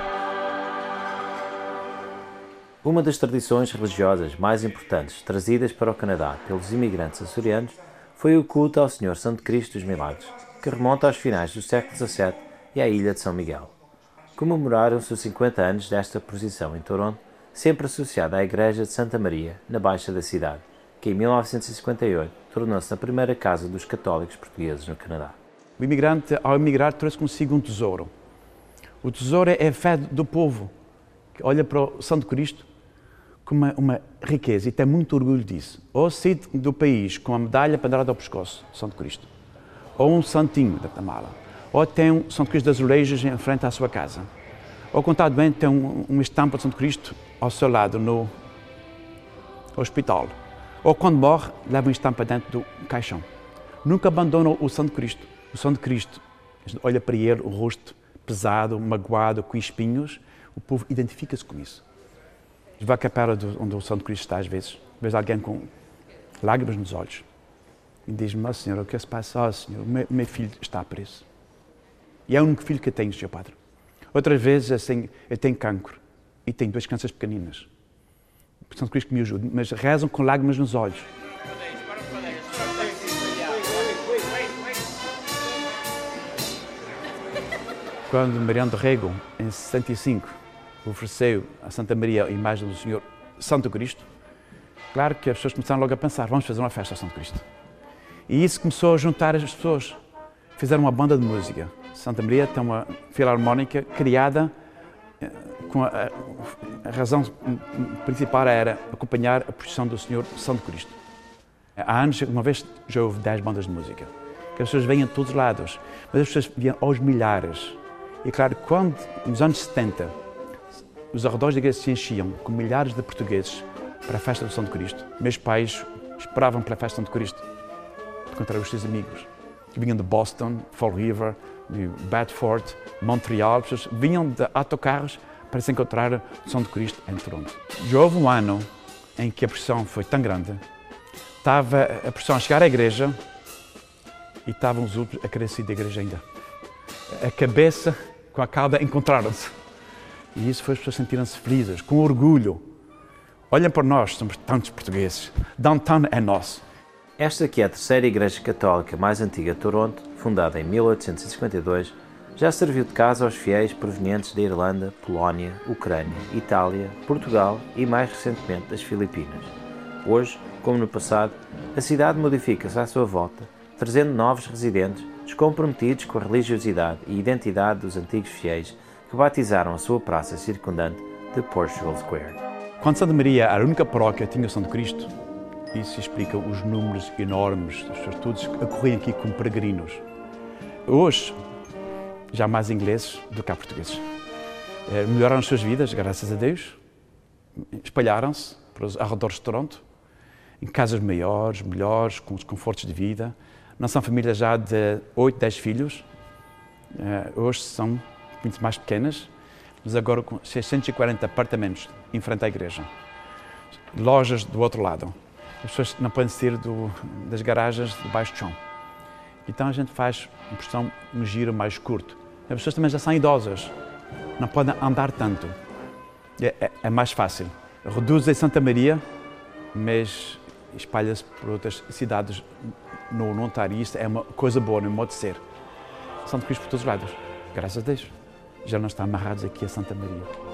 Uma 2.86 3.02
das 3.02 3.18
tradições 3.18 3.72
religiosas 3.72 4.36
mais 4.36 4.66
importantes 4.66 5.22
trazidas 5.22 5.72
para 5.72 5.90
o 5.90 5.96
Canadá 5.96 6.36
pelos 6.46 6.74
imigrantes 6.74 7.22
açorianos 7.22 7.72
foi 8.14 8.36
o 8.36 8.44
culto 8.44 8.78
ao 8.78 8.90
Senhor 8.90 9.16
Santo 9.16 9.42
Cristo 9.42 9.76
dos 9.76 9.88
Milagres. 9.88 10.28
que 10.62 10.70
remonta 10.70 11.08
aos 11.08 11.16
finais 11.16 11.54
do 11.54 11.62
século 11.62 11.96
XVII 11.96 12.34
e 12.76 12.82
à 12.82 12.88
ilha 12.90 13.14
de 13.14 13.22
São 13.22 13.34
Miguel. 13.34 13.70
Comemoraram-se 14.36 15.14
os 15.14 15.20
50 15.22 15.62
anos 15.62 15.90
desta 15.90 16.20
posição 16.20 16.76
em 16.76 16.82
Toronto, 16.82 17.20
sempre 17.54 17.86
associada 17.86 18.36
à 18.36 18.44
Igreja 18.44 18.84
de 18.84 18.92
Santa 18.92 19.18
Maria, 19.18 19.60
na 19.70 19.80
Baixa 19.80 20.12
da 20.12 20.22
cidade, 20.22 20.62
que 21.00 21.10
em 21.10 21.14
1958 21.14 22.32
tornou-se 22.54 22.94
a 22.94 22.98
primeira 22.98 23.34
casa 23.34 23.70
dos 23.70 23.86
católicos 23.86 24.36
portugueses 24.36 24.88
no 24.88 24.96
Canadá. 24.96 25.34
O 25.80 25.84
imigrante, 25.84 26.38
ao 26.44 26.56
emigrar, 26.56 26.92
trouxe 26.92 27.18
consigo 27.18 27.56
um 27.56 27.62
tesouro. 27.62 28.10
O 29.02 29.10
tesouro 29.10 29.50
é 29.50 29.68
a 29.68 29.74
fé 29.74 29.96
do 29.96 30.26
povo, 30.26 30.70
que 31.34 31.46
olha 31.46 31.64
para 31.64 31.82
o 31.82 32.02
Santo 32.02 32.26
Cristo 32.26 32.73
com 33.46 33.56
uma, 33.56 33.74
uma 33.78 34.02
riqueza 34.22 34.70
e 34.70 34.72
tem 34.72 34.86
muito 34.86 35.16
orgulho 35.16 35.44
disso. 35.44 35.82
Ou 35.92 36.10
sair 36.10 36.40
do 36.54 36.72
país 36.72 37.18
com 37.18 37.34
a 37.34 37.40
medalha 37.40 37.78
pendurada 37.78 38.12
ao 38.12 38.16
pescoço, 38.16 38.66
Santo 38.74 38.96
Cristo. 38.96 39.28
Ou 39.98 40.12
um 40.12 40.22
santinho 40.22 40.80
da 40.80 41.02
mala. 41.02 41.30
Ou 41.72 41.86
tem 41.86 42.12
um 42.12 42.30
Santo 42.30 42.50
Cristo 42.50 42.66
das 42.66 42.80
Orejas 42.80 43.24
em 43.24 43.38
frente 43.38 43.66
à 43.66 43.72
sua 43.72 43.90
casa. 43.90 44.22
Ou, 44.92 45.02
contado 45.02 45.34
bem, 45.34 45.52
tem 45.52 45.68
um, 45.68 46.06
uma 46.08 46.22
estampa 46.22 46.58
de 46.58 46.64
Santo 46.64 46.76
Cristo 46.76 47.16
ao 47.40 47.50
seu 47.50 47.68
lado 47.68 48.00
no 48.00 48.30
hospital. 49.76 50.28
Ou, 50.84 50.94
quando 50.94 51.18
morre, 51.18 51.52
leva 51.70 51.88
uma 51.88 51.92
estampa 51.92 52.24
dentro 52.24 52.60
do 52.60 52.66
caixão. 52.88 53.24
Nunca 53.84 54.08
abandona 54.08 54.56
o 54.60 54.70
Santo 54.70 54.92
Cristo. 54.92 55.26
O 55.54 55.58
Santo 55.58 55.80
Cristo 55.80 56.22
olha 56.82 57.02
para 57.02 57.16
ele, 57.16 57.42
o 57.42 57.50
rosto 57.50 57.96
pesado, 58.26 58.80
magoado, 58.80 59.44
com 59.44 59.58
espinhos. 59.58 60.20
O 60.56 60.62
povo 60.62 60.86
identifica-se 60.90 61.44
com 61.44 61.60
isso 61.60 61.84
vai 62.86 62.98
capela 62.98 63.38
onde 63.60 63.76
o 63.76 63.82
Santo 63.82 64.04
Cristo 64.04 64.22
está 64.22 64.38
às 64.38 64.48
vezes, 64.48 64.78
vês 65.02 65.16
alguém 65.16 65.40
com 65.40 65.62
lágrimas 66.42 66.76
nos 66.76 66.94
olhos 66.94 67.24
e 68.08 68.12
diz-me, 68.12 68.46
oh, 68.48 68.54
Senhor, 68.54 68.80
o 68.80 68.86
que 68.86 68.98
se 68.98 69.08
passa? 69.08 69.48
Oh, 69.48 69.52
Senhor, 69.52 69.82
o 69.82 69.86
meu, 69.86 70.06
meu, 70.10 70.26
filho 70.26 70.52
está 70.62 70.84
preso. 70.84 71.26
E 72.28 72.36
é 72.36 72.42
o 72.42 72.46
único 72.46 72.64
filho 72.64 72.80
que 72.80 72.90
eu 72.90 72.94
tenho, 72.94 73.14
Senhor 73.14 73.30
Padre. 73.30 73.54
Outras 74.14 74.42
vezes, 74.42 74.72
assim, 74.72 75.10
eu 75.30 75.38
tenho 75.38 75.56
cancro 75.56 76.00
e 76.46 76.52
tenho 76.52 76.72
duas 76.72 76.86
crianças 76.86 77.12
pequeninas. 77.12 77.68
O 78.70 78.78
Santo 78.78 78.92
Cristo 78.92 79.14
me 79.14 79.22
ajude, 79.22 79.50
mas 79.52 79.72
rezam 79.72 80.10
com 80.10 80.24
lágrimas 80.24 80.58
nos 80.58 80.76
olhos. 80.76 81.02
Quando 88.10 88.40
Mariano 88.40 88.70
de 88.70 88.78
Rego, 88.78 89.12
em 89.40 89.50
65, 89.50 90.30
ofereceu 90.90 91.44
a 91.62 91.70
Santa 91.70 91.96
Maria 91.96 92.26
a 92.26 92.30
imagem 92.30 92.68
do 92.68 92.76
Senhor 92.76 93.02
Santo 93.40 93.70
Cristo, 93.70 94.04
claro 94.94 95.16
que 95.16 95.30
as 95.30 95.38
pessoas 95.38 95.54
começaram 95.54 95.82
logo 95.82 95.94
a 95.94 95.98
pensar, 95.98 96.28
vamos 96.28 96.46
fazer 96.46 96.60
uma 96.60 96.70
festa 96.70 96.94
ao 96.94 96.98
Santo 96.98 97.14
Cristo. 97.14 97.40
E 98.28 98.44
isso 98.44 98.60
começou 98.62 98.94
a 98.94 98.98
juntar 98.98 99.36
as 99.36 99.44
pessoas. 99.44 99.96
Fizeram 100.58 100.84
uma 100.84 100.92
banda 100.92 101.18
de 101.18 101.26
música. 101.26 101.70
Santa 101.94 102.22
Maria 102.22 102.48
tem 102.48 102.64
uma 102.64 102.88
filarmónica 103.12 103.82
criada 103.82 104.52
eh, 105.22 105.30
com 105.70 105.84
a, 105.84 106.10
a, 106.86 106.92
razão 106.92 107.24
principal 108.06 108.48
era 108.48 108.80
acompanhar 108.92 109.42
a 109.48 109.52
procissão 109.52 109.86
do 109.86 109.98
Senhor 109.98 110.26
Santo 110.38 110.62
Cristo. 110.64 110.92
Há 111.76 112.02
anos, 112.02 112.22
uma 112.22 112.44
vez 112.44 112.66
já 112.88 113.02
houve 113.02 113.20
10 113.20 113.42
bandas 113.42 113.66
de 113.66 113.72
música, 113.72 114.06
que 114.56 114.62
as 114.62 114.70
pessoas 114.70 114.86
vêm 114.86 115.00
de 115.00 115.08
todos 115.08 115.32
os 115.32 115.36
lados, 115.36 115.80
mas 116.12 116.22
as 116.22 116.28
pessoas 116.28 116.52
vinham 116.56 116.78
aos 116.80 117.00
milhares. 117.00 117.74
E 118.24 118.32
claro, 118.32 118.56
quando, 118.68 118.96
nos 119.26 119.42
anos 119.42 119.58
70, 119.58 120.08
os 121.14 121.26
arredores 121.26 121.56
da 121.56 121.60
igreja 121.60 121.80
se 121.80 121.92
enchiam 121.92 122.32
com 122.44 122.52
milhares 122.52 122.94
de 122.94 123.02
portugueses 123.04 123.64
para 124.06 124.18
a 124.18 124.20
festa 124.20 124.46
do 124.46 124.52
Santo 124.52 124.72
Cristo. 124.72 125.06
Meus 125.22 125.38
pais 125.38 125.86
esperavam 126.18 126.62
pela 126.62 126.76
festa 126.76 127.02
do 127.02 127.06
Santo 127.06 127.12
Cristo 127.12 127.42
encontrar 128.32 128.58
os 128.58 128.70
seus 128.70 128.84
amigos. 128.84 129.28
Que 129.72 129.80
vinham 129.80 129.96
de 129.96 130.04
Boston, 130.04 130.60
Fall 130.72 130.92
River, 130.92 131.36
de 131.70 131.88
Bedford, 132.06 132.64
Montreal. 133.02 133.58
As 133.58 133.70
pessoas 133.70 133.90
vinham 133.94 134.28
de 134.30 134.48
autocarros 134.54 135.20
para 135.50 135.62
se 135.62 135.72
encontrar 135.72 136.14
o 136.14 136.50
Santo 136.50 136.70
Cristo 136.70 137.02
em 137.08 137.16
Toronto. 137.16 137.56
Já 137.88 138.00
houve 138.00 138.18
um 138.18 138.28
ano 138.28 138.60
em 139.18 139.30
que 139.30 139.46
a 139.46 139.48
pressão 139.48 139.86
foi 139.86 140.04
tão 140.04 140.20
grande, 140.20 140.60
estava 141.38 141.84
a 142.08 142.12
pressão 142.12 142.36
a 142.36 142.40
chegar 142.40 142.64
à 142.64 142.68
igreja 142.68 143.14
e 144.48 144.52
estavam 144.52 144.84
os 144.84 144.98
outros 144.98 145.24
a 145.24 145.28
querer 145.28 145.48
sair 145.48 145.66
da 145.66 145.74
igreja 145.74 146.02
ainda. 146.02 146.22
A 147.24 147.30
cabeça 147.30 147.96
com 148.32 148.42
a 148.42 148.48
cauda 148.48 148.82
encontraram-se. 148.82 149.63
E 150.36 150.50
isso 150.50 150.64
fez 150.64 150.78
as 150.78 150.80
pessoas 150.80 150.96
sentirem-se 150.96 151.38
felizes, 151.38 151.82
com 151.82 152.00
orgulho. 152.00 152.62
Olhem 153.52 153.70
para 153.70 153.84
nós, 153.84 154.16
somos 154.16 154.36
tantos 154.38 154.70
portugueses. 154.70 155.32
Downtown 155.58 156.04
é 156.12 156.20
nosso. 156.20 156.62
Esta 157.18 157.48
que 157.48 157.62
é 157.62 157.66
a 157.66 157.70
terceira 157.70 158.08
igreja 158.08 158.42
católica 158.42 158.98
mais 158.98 159.22
antiga 159.22 159.54
de 159.54 159.60
Toronto, 159.60 160.02
fundada 160.18 160.60
em 160.60 160.64
1852, 160.64 161.94
já 162.36 162.52
serviu 162.52 162.84
de 162.84 162.92
casa 162.92 163.26
aos 163.26 163.36
fiéis 163.36 163.72
provenientes 163.72 164.34
da 164.34 164.42
Irlanda, 164.42 164.94
Polónia, 165.06 165.54
Ucrânia, 165.68 166.18
Itália, 166.34 166.90
Portugal 167.06 167.60
e 167.76 167.86
mais 167.86 168.10
recentemente 168.10 168.68
das 168.72 168.82
Filipinas. 168.82 169.46
Hoje, 170.06 170.40
como 170.64 170.80
no 170.80 170.88
passado, 170.88 171.32
a 171.78 171.82
cidade 171.82 172.18
modifica-se 172.18 172.80
à 172.80 172.88
sua 172.88 173.06
volta, 173.06 173.48
trazendo 173.78 174.14
novos 174.14 174.48
residentes 174.48 175.06
descomprometidos 175.24 176.06
com 176.06 176.18
a 176.18 176.24
religiosidade 176.24 177.00
e 177.06 177.20
identidade 177.20 177.82
dos 177.82 177.96
antigos 177.96 178.30
fiéis 178.30 178.76
que 179.14 179.18
batizaram 179.18 179.76
a 179.76 179.78
sua 179.78 180.00
praça 180.00 180.36
circundante 180.38 180.98
de 181.36 181.42
Portugal 181.44 181.96
Square. 181.96 182.34
Quando 182.82 182.98
Santa 182.98 183.14
Maria 183.14 183.44
era 183.44 183.62
a 183.62 183.64
única 183.64 183.86
paróquia 183.86 184.26
que 184.26 184.34
tinha 184.34 184.50
Santo 184.50 184.70
Cristo, 184.70 185.08
isso 185.76 186.00
explica 186.00 186.36
os 186.36 186.64
números 186.64 187.12
enormes 187.20 187.84
das 187.84 187.96
pessoas 188.00 188.16
todos 188.16 188.48
que 188.48 188.64
acorriam 188.64 188.98
aqui 188.98 189.14
como 189.14 189.32
peregrinos. 189.36 189.92
Hoje, 190.88 191.32
já 192.32 192.48
mais 192.48 192.72
ingleses 192.72 193.20
do 193.30 193.44
que 193.44 193.52
há 193.52 193.56
portugueses. 193.56 194.02
Eh, 194.92 195.06
melhoraram 195.06 195.38
as 195.38 195.46
suas 195.46 195.62
vidas, 195.62 195.94
graças 195.94 196.32
a 196.32 196.36
Deus. 196.36 196.76
Espalharam-se 197.84 198.56
para 198.74 198.88
os 198.88 198.98
arredores 198.98 199.36
de 199.36 199.44
Toronto, 199.44 199.84
em 200.60 200.66
casas 200.66 201.00
maiores, 201.00 201.62
melhores, 201.62 202.18
com 202.18 202.34
os 202.34 202.44
confortos 202.44 202.88
de 202.88 202.94
vida. 202.94 203.36
Não 203.78 203.88
são 203.88 204.02
famílias 204.02 204.38
já 204.38 204.58
de 204.58 204.98
8, 205.16 205.38
10 205.38 205.58
filhos. 205.60 206.04
Eh, 206.98 207.32
hoje 207.36 207.62
são 207.62 208.02
muito 208.44 208.62
mais 208.62 208.78
pequenas, 208.78 209.30
mas 209.84 209.96
agora 209.96 210.22
com 210.22 210.40
640 210.44 211.26
apartamentos 211.26 211.90
em 212.14 212.22
frente 212.22 212.46
à 212.46 212.48
igreja. 212.48 212.84
Lojas 213.98 214.44
do 214.44 214.60
outro 214.60 214.82
lado. 214.82 215.14
As 215.64 215.72
pessoas 215.72 215.96
não 216.00 216.10
podem 216.10 216.30
sair 216.30 216.58
do, 216.58 216.92
das 217.30 217.42
garagens 217.42 217.96
debaixo 218.02 218.34
do 218.34 218.38
chão. 218.38 218.56
Então 219.48 219.68
a 219.68 219.72
gente 219.72 219.92
faz 219.92 220.30
uma 220.50 220.58
porção, 220.58 220.92
um 221.14 221.26
giro 221.26 221.54
mais 221.54 221.78
curto. 221.78 222.18
As 222.44 222.56
pessoas 222.56 222.76
também 222.76 222.90
já 222.90 223.00
são 223.00 223.14
idosas, 223.14 223.70
não 224.40 224.48
podem 224.48 224.76
andar 224.82 225.12
tanto. 225.12 225.48
É, 226.42 226.54
é, 226.60 226.72
é 226.84 226.90
mais 226.90 227.12
fácil. 227.12 227.46
Reduz 227.86 228.28
em 228.28 228.34
Santa 228.34 228.60
Maria, 228.60 229.00
mas 229.76 230.40
espalha-se 230.76 231.24
por 231.24 231.50
outras 231.50 231.84
cidades 231.90 232.44
no, 233.12 233.30
Ontário. 233.42 233.78
E 233.78 233.82
isso 233.82 233.98
é 233.98 234.08
uma 234.08 234.24
coisa 234.24 234.60
boa 234.60 234.82
no 234.82 234.90
modo 234.90 235.10
de 235.10 235.16
ser. 235.16 235.36
Santo 236.26 236.46
Cristo 236.46 236.62
por 236.62 236.70
todos 236.70 236.82
os 236.82 236.88
lados. 236.88 237.12
Graças 237.54 237.84
a 237.84 237.86
Deus 237.86 238.23
já 238.66 238.80
não 238.80 238.88
estão 238.88 239.06
amarrados 239.06 239.44
aqui 239.44 239.66
a 239.66 239.68
Santa 239.68 239.94
Maria. 239.94 240.53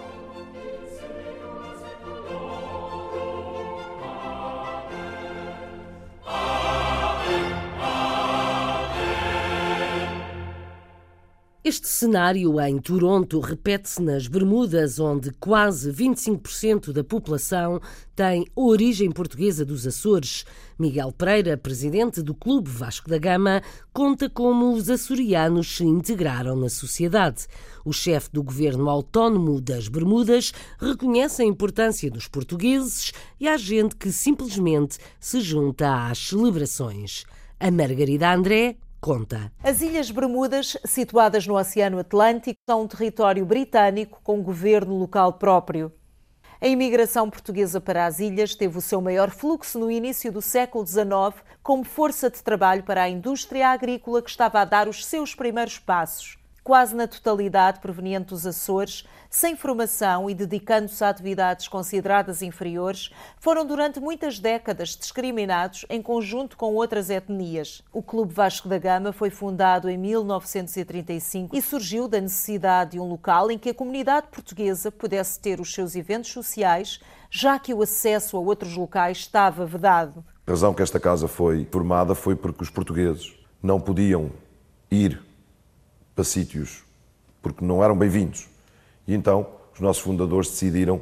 Este 11.69 11.87
cenário 11.87 12.59
em 12.59 12.79
Toronto 12.79 13.39
repete-se 13.39 14.01
nas 14.01 14.27
Bermudas, 14.27 14.99
onde 14.99 15.29
quase 15.33 15.91
25% 15.91 16.91
da 16.91 17.03
população 17.03 17.79
tem 18.15 18.47
origem 18.55 19.11
portuguesa 19.11 19.63
dos 19.63 19.85
Açores. 19.85 20.45
Miguel 20.79 21.11
Pereira, 21.11 21.55
presidente 21.55 22.23
do 22.23 22.33
Clube 22.33 22.71
Vasco 22.71 23.07
da 23.07 23.19
Gama, 23.19 23.61
conta 23.93 24.27
como 24.27 24.73
os 24.73 24.89
açorianos 24.89 25.77
se 25.77 25.83
integraram 25.83 26.55
na 26.55 26.69
sociedade. 26.69 27.45
O 27.85 27.93
chefe 27.93 28.31
do 28.31 28.41
governo 28.41 28.89
autónomo 28.89 29.61
das 29.61 29.87
Bermudas 29.87 30.51
reconhece 30.79 31.43
a 31.43 31.45
importância 31.45 32.09
dos 32.09 32.27
portugueses 32.27 33.11
e 33.39 33.47
há 33.47 33.55
gente 33.57 33.95
que 33.95 34.11
simplesmente 34.11 34.97
se 35.19 35.39
junta 35.39 36.07
às 36.09 36.17
celebrações. 36.17 37.25
A 37.59 37.69
Margarida 37.69 38.33
André 38.33 38.75
conta. 38.99 39.51
As 39.63 39.81
Ilhas 39.81 40.11
Bermudas, 40.11 40.77
situadas 40.85 41.45
no 41.47 41.55
Oceano 41.57 41.99
Atlântico, 41.99 42.59
são 42.67 42.83
um 42.83 42.87
território 42.87 43.45
britânico 43.45 44.19
com 44.23 44.41
governo 44.41 44.95
local 44.95 45.33
próprio. 45.33 45.91
A 46.61 46.67
imigração 46.67 47.29
portuguesa 47.29 47.79
para 47.79 48.05
as 48.05 48.19
ilhas 48.19 48.53
teve 48.53 48.77
o 48.77 48.81
seu 48.81 48.99
maior 48.99 49.29
fluxo 49.29 49.79
no 49.79 49.89
início 49.89 50.31
do 50.31 50.41
século 50.41 50.85
XIX, 50.85 51.41
como 51.63 51.85
força 51.85 52.29
de 52.29 52.43
trabalho 52.43 52.83
para 52.83 53.03
a 53.03 53.09
indústria 53.09 53.69
agrícola 53.69 54.21
que 54.21 54.29
estava 54.29 54.59
a 54.59 54.65
dar 54.65 54.87
os 54.87 55.05
seus 55.05 55.33
primeiros 55.33 55.79
passos. 55.79 56.38
Quase 56.69 56.95
na 56.95 57.07
totalidade 57.07 57.79
proveniente 57.79 58.27
dos 58.27 58.45
Açores, 58.45 59.03
sem 59.27 59.55
formação 59.55 60.29
e 60.29 60.35
dedicando-se 60.35 61.03
a 61.03 61.09
atividades 61.09 61.67
consideradas 61.67 62.43
inferiores, 62.43 63.09
foram 63.39 63.65
durante 63.65 63.99
muitas 63.99 64.37
décadas 64.37 64.89
discriminados 64.89 65.83
em 65.89 65.99
conjunto 65.99 66.55
com 66.55 66.75
outras 66.75 67.09
etnias. 67.09 67.81
O 67.91 68.03
Clube 68.03 68.35
Vasco 68.35 68.69
da 68.69 68.77
Gama 68.77 69.11
foi 69.11 69.31
fundado 69.31 69.89
em 69.89 69.97
1935 69.97 71.57
e 71.57 71.59
surgiu 71.59 72.07
da 72.07 72.21
necessidade 72.21 72.91
de 72.91 72.99
um 72.99 73.09
local 73.09 73.49
em 73.49 73.57
que 73.57 73.71
a 73.71 73.73
comunidade 73.73 74.27
portuguesa 74.27 74.91
pudesse 74.91 75.39
ter 75.39 75.59
os 75.59 75.73
seus 75.73 75.95
eventos 75.95 76.31
sociais, 76.31 76.99
já 77.31 77.57
que 77.57 77.73
o 77.73 77.81
acesso 77.81 78.37
a 78.37 78.39
outros 78.39 78.77
locais 78.77 79.17
estava 79.17 79.65
vedado. 79.65 80.23
A 80.45 80.51
razão 80.51 80.71
que 80.75 80.83
esta 80.83 80.99
casa 80.99 81.27
foi 81.27 81.67
formada 81.71 82.13
foi 82.13 82.35
porque 82.35 82.61
os 82.61 82.69
portugueses 82.69 83.33
não 83.59 83.79
podiam 83.79 84.29
ir 84.91 85.28
para 86.19 86.25
sítios 86.25 86.83
porque 87.41 87.63
não 87.63 87.81
eram 87.81 87.97
bem-vindos. 87.97 88.49
E 89.07 89.13
então 89.13 89.47
os 89.73 89.79
nossos 89.79 90.03
fundadores 90.03 90.49
decidiram 90.49 91.01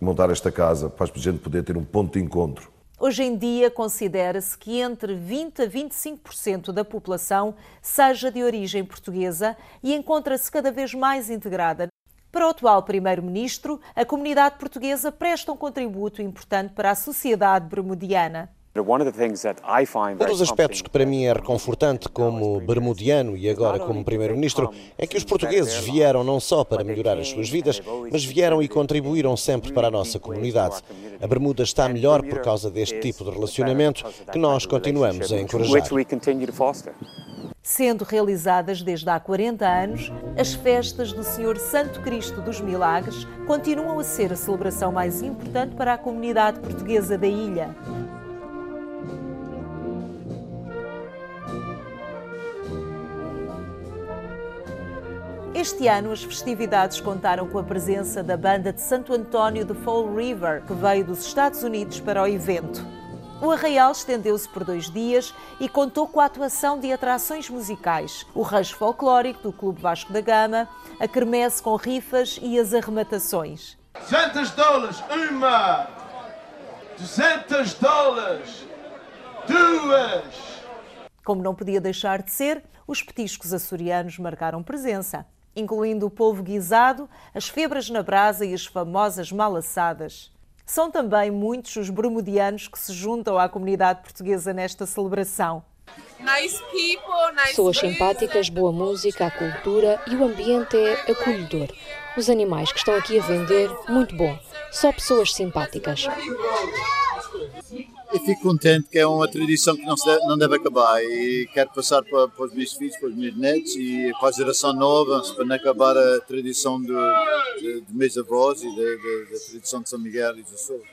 montar 0.00 0.28
esta 0.28 0.50
casa 0.50 0.90
para 0.90 1.06
a 1.06 1.18
gente 1.18 1.38
poder 1.38 1.62
ter 1.62 1.76
um 1.76 1.84
ponto 1.84 2.18
de 2.18 2.24
encontro. 2.24 2.68
Hoje 2.98 3.22
em 3.22 3.36
dia, 3.36 3.70
considera-se 3.70 4.58
que 4.58 4.80
entre 4.80 5.14
20% 5.14 5.60
a 5.60 5.68
25% 5.68 6.72
da 6.72 6.84
população 6.84 7.54
seja 7.80 8.28
de 8.28 8.42
origem 8.42 8.84
portuguesa 8.84 9.56
e 9.80 9.94
encontra-se 9.94 10.50
cada 10.50 10.72
vez 10.72 10.92
mais 10.94 11.30
integrada. 11.30 11.86
Para 12.32 12.48
o 12.48 12.50
atual 12.50 12.82
Primeiro-Ministro, 12.82 13.80
a 13.94 14.04
comunidade 14.04 14.58
portuguesa 14.58 15.12
presta 15.12 15.52
um 15.52 15.56
contributo 15.56 16.20
importante 16.20 16.72
para 16.72 16.90
a 16.90 16.96
sociedade 16.96 17.68
bermudiana. 17.68 18.50
Um 18.76 20.26
dos 20.26 20.42
aspectos 20.42 20.82
que 20.82 20.90
para 20.90 21.06
mim 21.06 21.24
é 21.24 21.32
reconfortante 21.32 22.08
como 22.08 22.60
bermudiano 22.60 23.36
e 23.36 23.48
agora 23.48 23.78
como 23.78 24.04
primeiro-ministro 24.04 24.72
é 24.98 25.06
que 25.06 25.16
os 25.16 25.22
portugueses 25.22 25.76
vieram 25.76 26.24
não 26.24 26.40
só 26.40 26.64
para 26.64 26.82
melhorar 26.82 27.16
as 27.16 27.28
suas 27.28 27.48
vidas, 27.48 27.80
mas 28.10 28.24
vieram 28.24 28.60
e 28.60 28.66
contribuíram 28.66 29.36
sempre 29.36 29.72
para 29.72 29.86
a 29.86 29.90
nossa 29.92 30.18
comunidade. 30.18 30.82
A 31.22 31.26
Bermuda 31.26 31.62
está 31.62 31.88
melhor 31.88 32.20
por 32.24 32.40
causa 32.40 32.68
deste 32.68 32.98
tipo 32.98 33.22
de 33.22 33.30
relacionamento 33.30 34.04
que 34.32 34.38
nós 34.40 34.66
continuamos 34.66 35.32
a 35.32 35.38
encorajar. 35.38 35.82
Sendo 37.62 38.04
realizadas 38.04 38.82
desde 38.82 39.08
há 39.08 39.18
40 39.18 39.66
anos, 39.66 40.12
as 40.36 40.52
festas 40.52 41.12
do 41.12 41.22
Senhor 41.22 41.56
Santo 41.58 42.02
Cristo 42.02 42.42
dos 42.42 42.60
Milagres 42.60 43.24
continuam 43.46 43.98
a 44.00 44.04
ser 44.04 44.32
a 44.32 44.36
celebração 44.36 44.92
mais 44.92 45.22
importante 45.22 45.74
para 45.74 45.94
a 45.94 45.98
comunidade 45.98 46.58
portuguesa 46.58 47.16
da 47.16 47.26
ilha. 47.26 47.74
Este 55.54 55.86
ano, 55.86 56.10
as 56.10 56.24
festividades 56.24 57.00
contaram 57.00 57.46
com 57.48 57.60
a 57.60 57.62
presença 57.62 58.24
da 58.24 58.36
banda 58.36 58.72
de 58.72 58.80
Santo 58.80 59.14
António 59.14 59.64
de 59.64 59.72
Fall 59.72 60.12
River, 60.12 60.64
que 60.66 60.74
veio 60.74 61.04
dos 61.04 61.24
Estados 61.24 61.62
Unidos 61.62 62.00
para 62.00 62.20
o 62.20 62.26
evento. 62.26 62.84
O 63.40 63.52
arraial 63.52 63.92
estendeu-se 63.92 64.48
por 64.48 64.64
dois 64.64 64.90
dias 64.90 65.32
e 65.60 65.68
contou 65.68 66.08
com 66.08 66.18
a 66.18 66.24
atuação 66.24 66.80
de 66.80 66.92
atrações 66.92 67.48
musicais, 67.48 68.26
o 68.34 68.42
rancho 68.42 68.74
folclórico 68.76 69.44
do 69.44 69.52
Clube 69.52 69.80
Vasco 69.80 70.12
da 70.12 70.20
Gama, 70.20 70.68
a 70.98 71.06
quermesse 71.06 71.62
com 71.62 71.76
rifas 71.76 72.36
e 72.42 72.58
as 72.58 72.74
arrematações. 72.74 73.78
200 74.10 74.50
dólares, 74.50 75.04
uma! 75.08 75.86
200 76.98 77.74
dólares, 77.74 78.66
duas! 79.46 80.64
Como 81.24 81.44
não 81.44 81.54
podia 81.54 81.80
deixar 81.80 82.22
de 82.22 82.32
ser, 82.32 82.64
os 82.88 83.00
petiscos 83.04 83.54
açorianos 83.54 84.18
marcaram 84.18 84.60
presença 84.60 85.24
incluindo 85.56 86.06
o 86.06 86.10
polvo 86.10 86.42
guisado, 86.42 87.08
as 87.34 87.48
febras 87.48 87.88
na 87.90 88.02
brasa 88.02 88.44
e 88.44 88.54
as 88.54 88.66
famosas 88.66 89.30
malassadas. 89.32 90.32
São 90.66 90.90
também 90.90 91.30
muitos 91.30 91.76
os 91.76 91.90
bermudianos 91.90 92.68
que 92.68 92.78
se 92.78 92.92
juntam 92.92 93.38
à 93.38 93.48
comunidade 93.48 94.02
portuguesa 94.02 94.52
nesta 94.52 94.86
celebração. 94.86 95.62
Pessoas 97.48 97.78
simpáticas, 97.78 98.48
boa 98.48 98.72
música, 98.72 99.26
a 99.26 99.30
cultura 99.30 100.00
e 100.06 100.16
o 100.16 100.24
ambiente 100.24 100.76
é 100.76 101.12
acolhedor. 101.12 101.68
Os 102.16 102.30
animais 102.30 102.72
que 102.72 102.78
estão 102.78 102.94
aqui 102.94 103.18
a 103.18 103.22
vender, 103.22 103.70
muito 103.88 104.16
bom. 104.16 104.38
Só 104.70 104.92
pessoas 104.92 105.34
simpáticas. 105.34 106.06
Eu 108.14 108.20
fico 108.20 108.42
contente 108.42 108.88
que 108.88 108.96
é 108.96 109.04
uma 109.04 109.28
tradição 109.28 109.74
que 109.74 109.84
não, 109.84 109.96
deve, 109.96 110.26
não 110.26 110.38
deve 110.38 110.54
acabar 110.54 111.02
e 111.02 111.48
quero 111.52 111.70
passar 111.70 112.00
para, 112.04 112.28
para, 112.28 112.44
os 112.44 112.54
meus 112.54 112.72
filhos, 112.72 112.96
para 112.96 113.08
os 113.08 113.14
meus 113.16 113.36
netos 113.36 113.74
e 113.74 114.12
para 114.20 114.28
a 114.28 114.32
geração 114.32 114.72
nova, 114.72 115.20
para 115.34 115.44
não 115.44 115.56
acabar 115.56 115.96
a 115.98 116.20
tradição 116.20 116.80
de, 116.80 116.94
de, 117.60 117.80
de 117.80 117.92
meus 117.92 118.16
avós 118.16 118.62
e 118.62 118.68
da 118.68 119.38
tradição 119.50 119.82
de 119.82 119.88
São 119.88 119.98
Miguel 119.98 120.38
e 120.38 120.42
dos 120.44 120.54
Açores. 120.54 120.84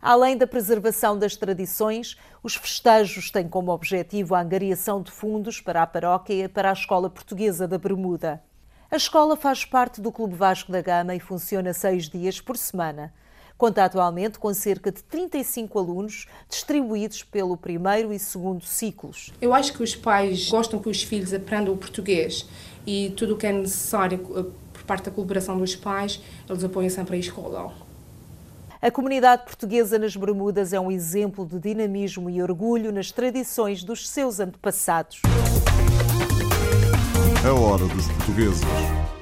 Além 0.00 0.36
da 0.36 0.46
preservação 0.46 1.18
das 1.18 1.34
tradições, 1.34 2.16
os 2.44 2.54
festejos 2.54 3.28
têm 3.28 3.48
como 3.48 3.72
objetivo 3.72 4.36
a 4.36 4.40
angariação 4.40 5.02
de 5.02 5.10
fundos 5.10 5.60
para 5.60 5.82
a 5.82 5.86
paróquia 5.86 6.44
e 6.44 6.48
para 6.48 6.70
a 6.70 6.72
Escola 6.72 7.10
Portuguesa 7.10 7.66
da 7.66 7.76
Bermuda. 7.76 8.40
A 8.88 8.94
escola 8.94 9.36
faz 9.36 9.64
parte 9.64 10.00
do 10.00 10.12
Clube 10.12 10.36
Vasco 10.36 10.70
da 10.70 10.80
Gama 10.80 11.12
e 11.12 11.18
funciona 11.18 11.72
seis 11.72 12.08
dias 12.08 12.40
por 12.40 12.56
semana. 12.56 13.12
Conta 13.58 13.84
atualmente 13.84 14.38
com 14.38 14.52
cerca 14.52 14.92
de 14.92 15.02
35 15.04 15.78
alunos 15.78 16.26
distribuídos 16.48 17.22
pelo 17.22 17.56
primeiro 17.56 18.12
e 18.12 18.18
segundo 18.18 18.62
ciclos. 18.64 19.32
Eu 19.40 19.54
acho 19.54 19.72
que 19.72 19.82
os 19.82 19.96
pais 19.96 20.50
gostam 20.50 20.78
que 20.78 20.90
os 20.90 21.02
filhos 21.02 21.32
aprendam 21.32 21.72
o 21.72 21.76
português 21.76 22.46
e 22.86 23.14
tudo 23.16 23.34
o 23.34 23.36
que 23.38 23.46
é 23.46 23.52
necessário 23.52 24.20
eh, 24.36 24.44
por 24.74 24.82
parte 24.82 25.06
da 25.06 25.10
colaboração 25.10 25.58
dos 25.58 25.74
pais, 25.74 26.20
eles 26.48 26.62
apoiam 26.62 26.90
sempre 26.90 27.16
a 27.16 27.18
escola. 27.18 27.72
A 28.80 28.90
comunidade 28.90 29.44
portuguesa 29.44 29.98
nas 29.98 30.14
Bermudas 30.14 30.74
é 30.74 30.78
um 30.78 30.92
exemplo 30.92 31.46
de 31.46 31.58
dinamismo 31.58 32.28
e 32.28 32.42
orgulho 32.42 32.92
nas 32.92 33.10
tradições 33.10 33.82
dos 33.82 34.06
seus 34.06 34.38
antepassados. 34.38 35.22
A 37.42 37.52
hora 37.52 37.86
dos 37.86 38.06
portugueses. 38.06 39.15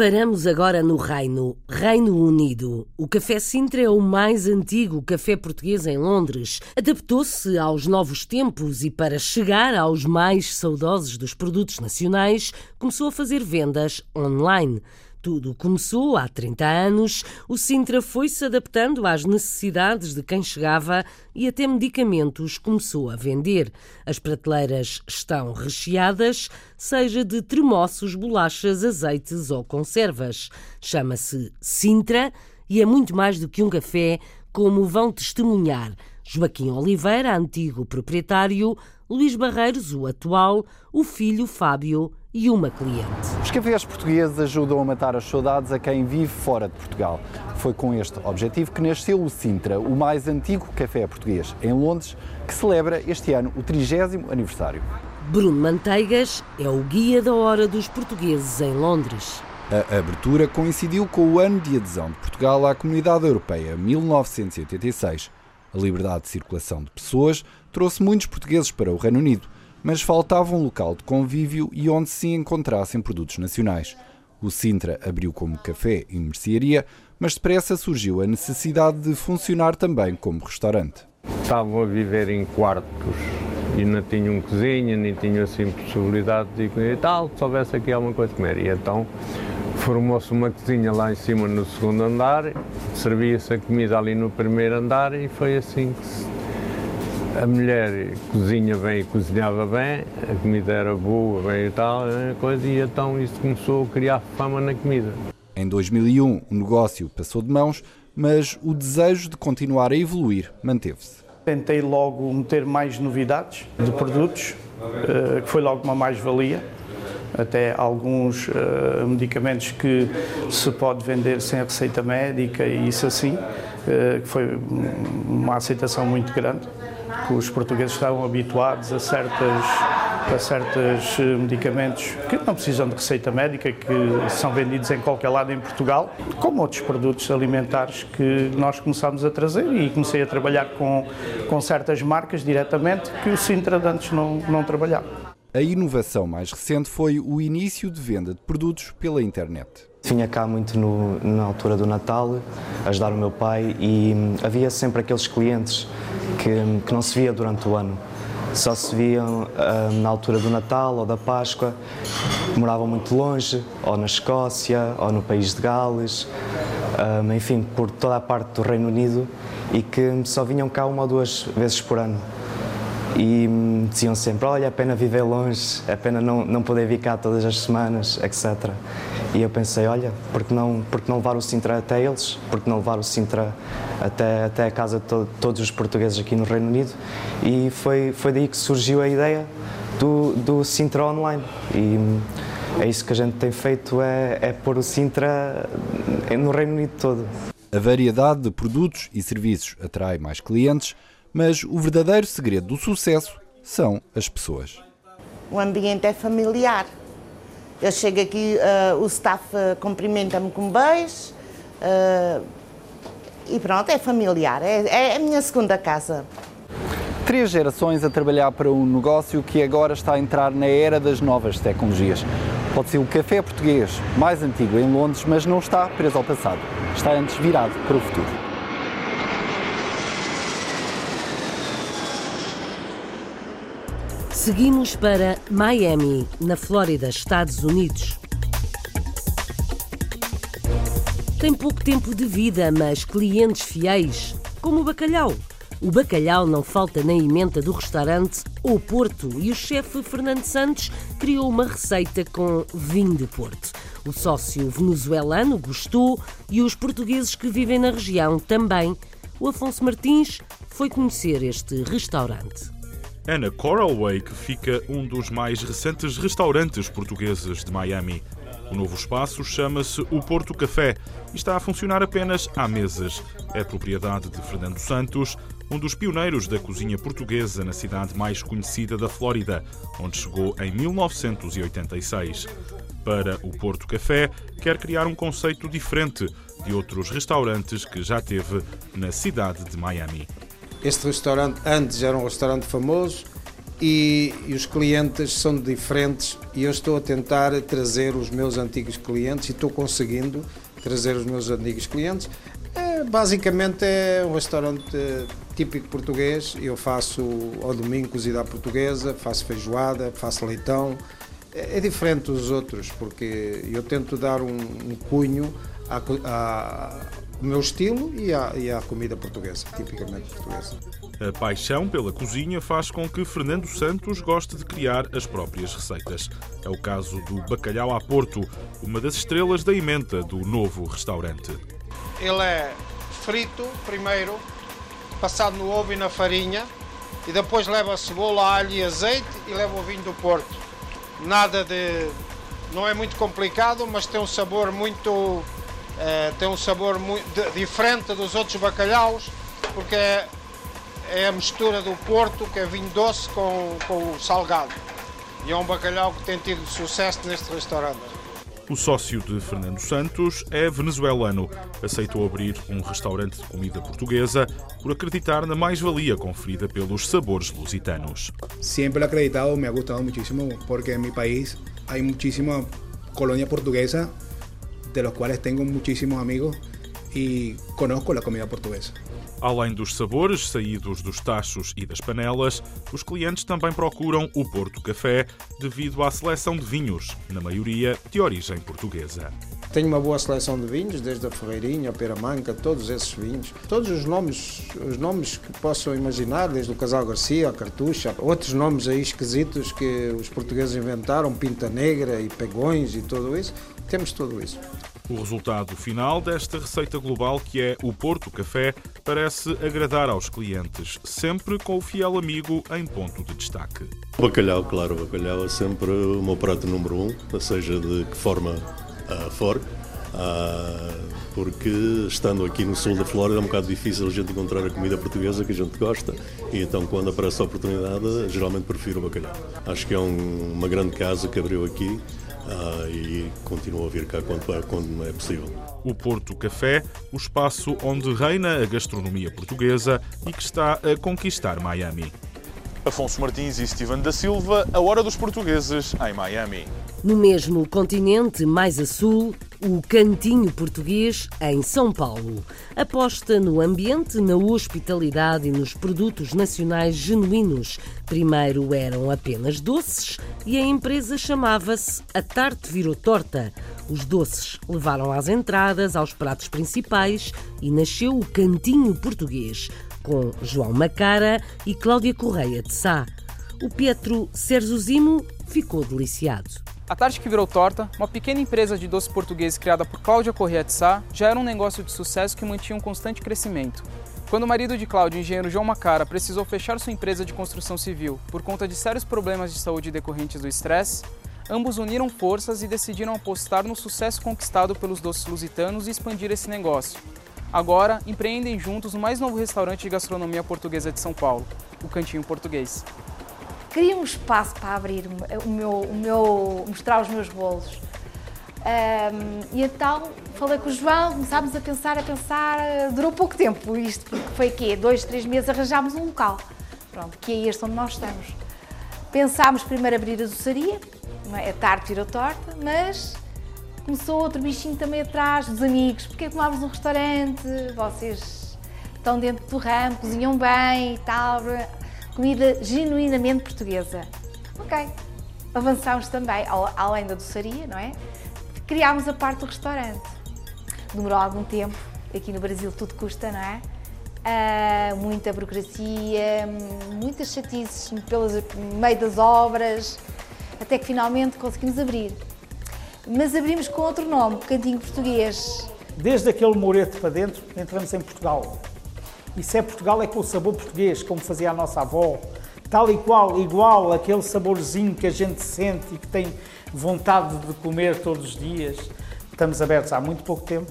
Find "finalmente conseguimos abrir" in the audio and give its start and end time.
550.84-552.12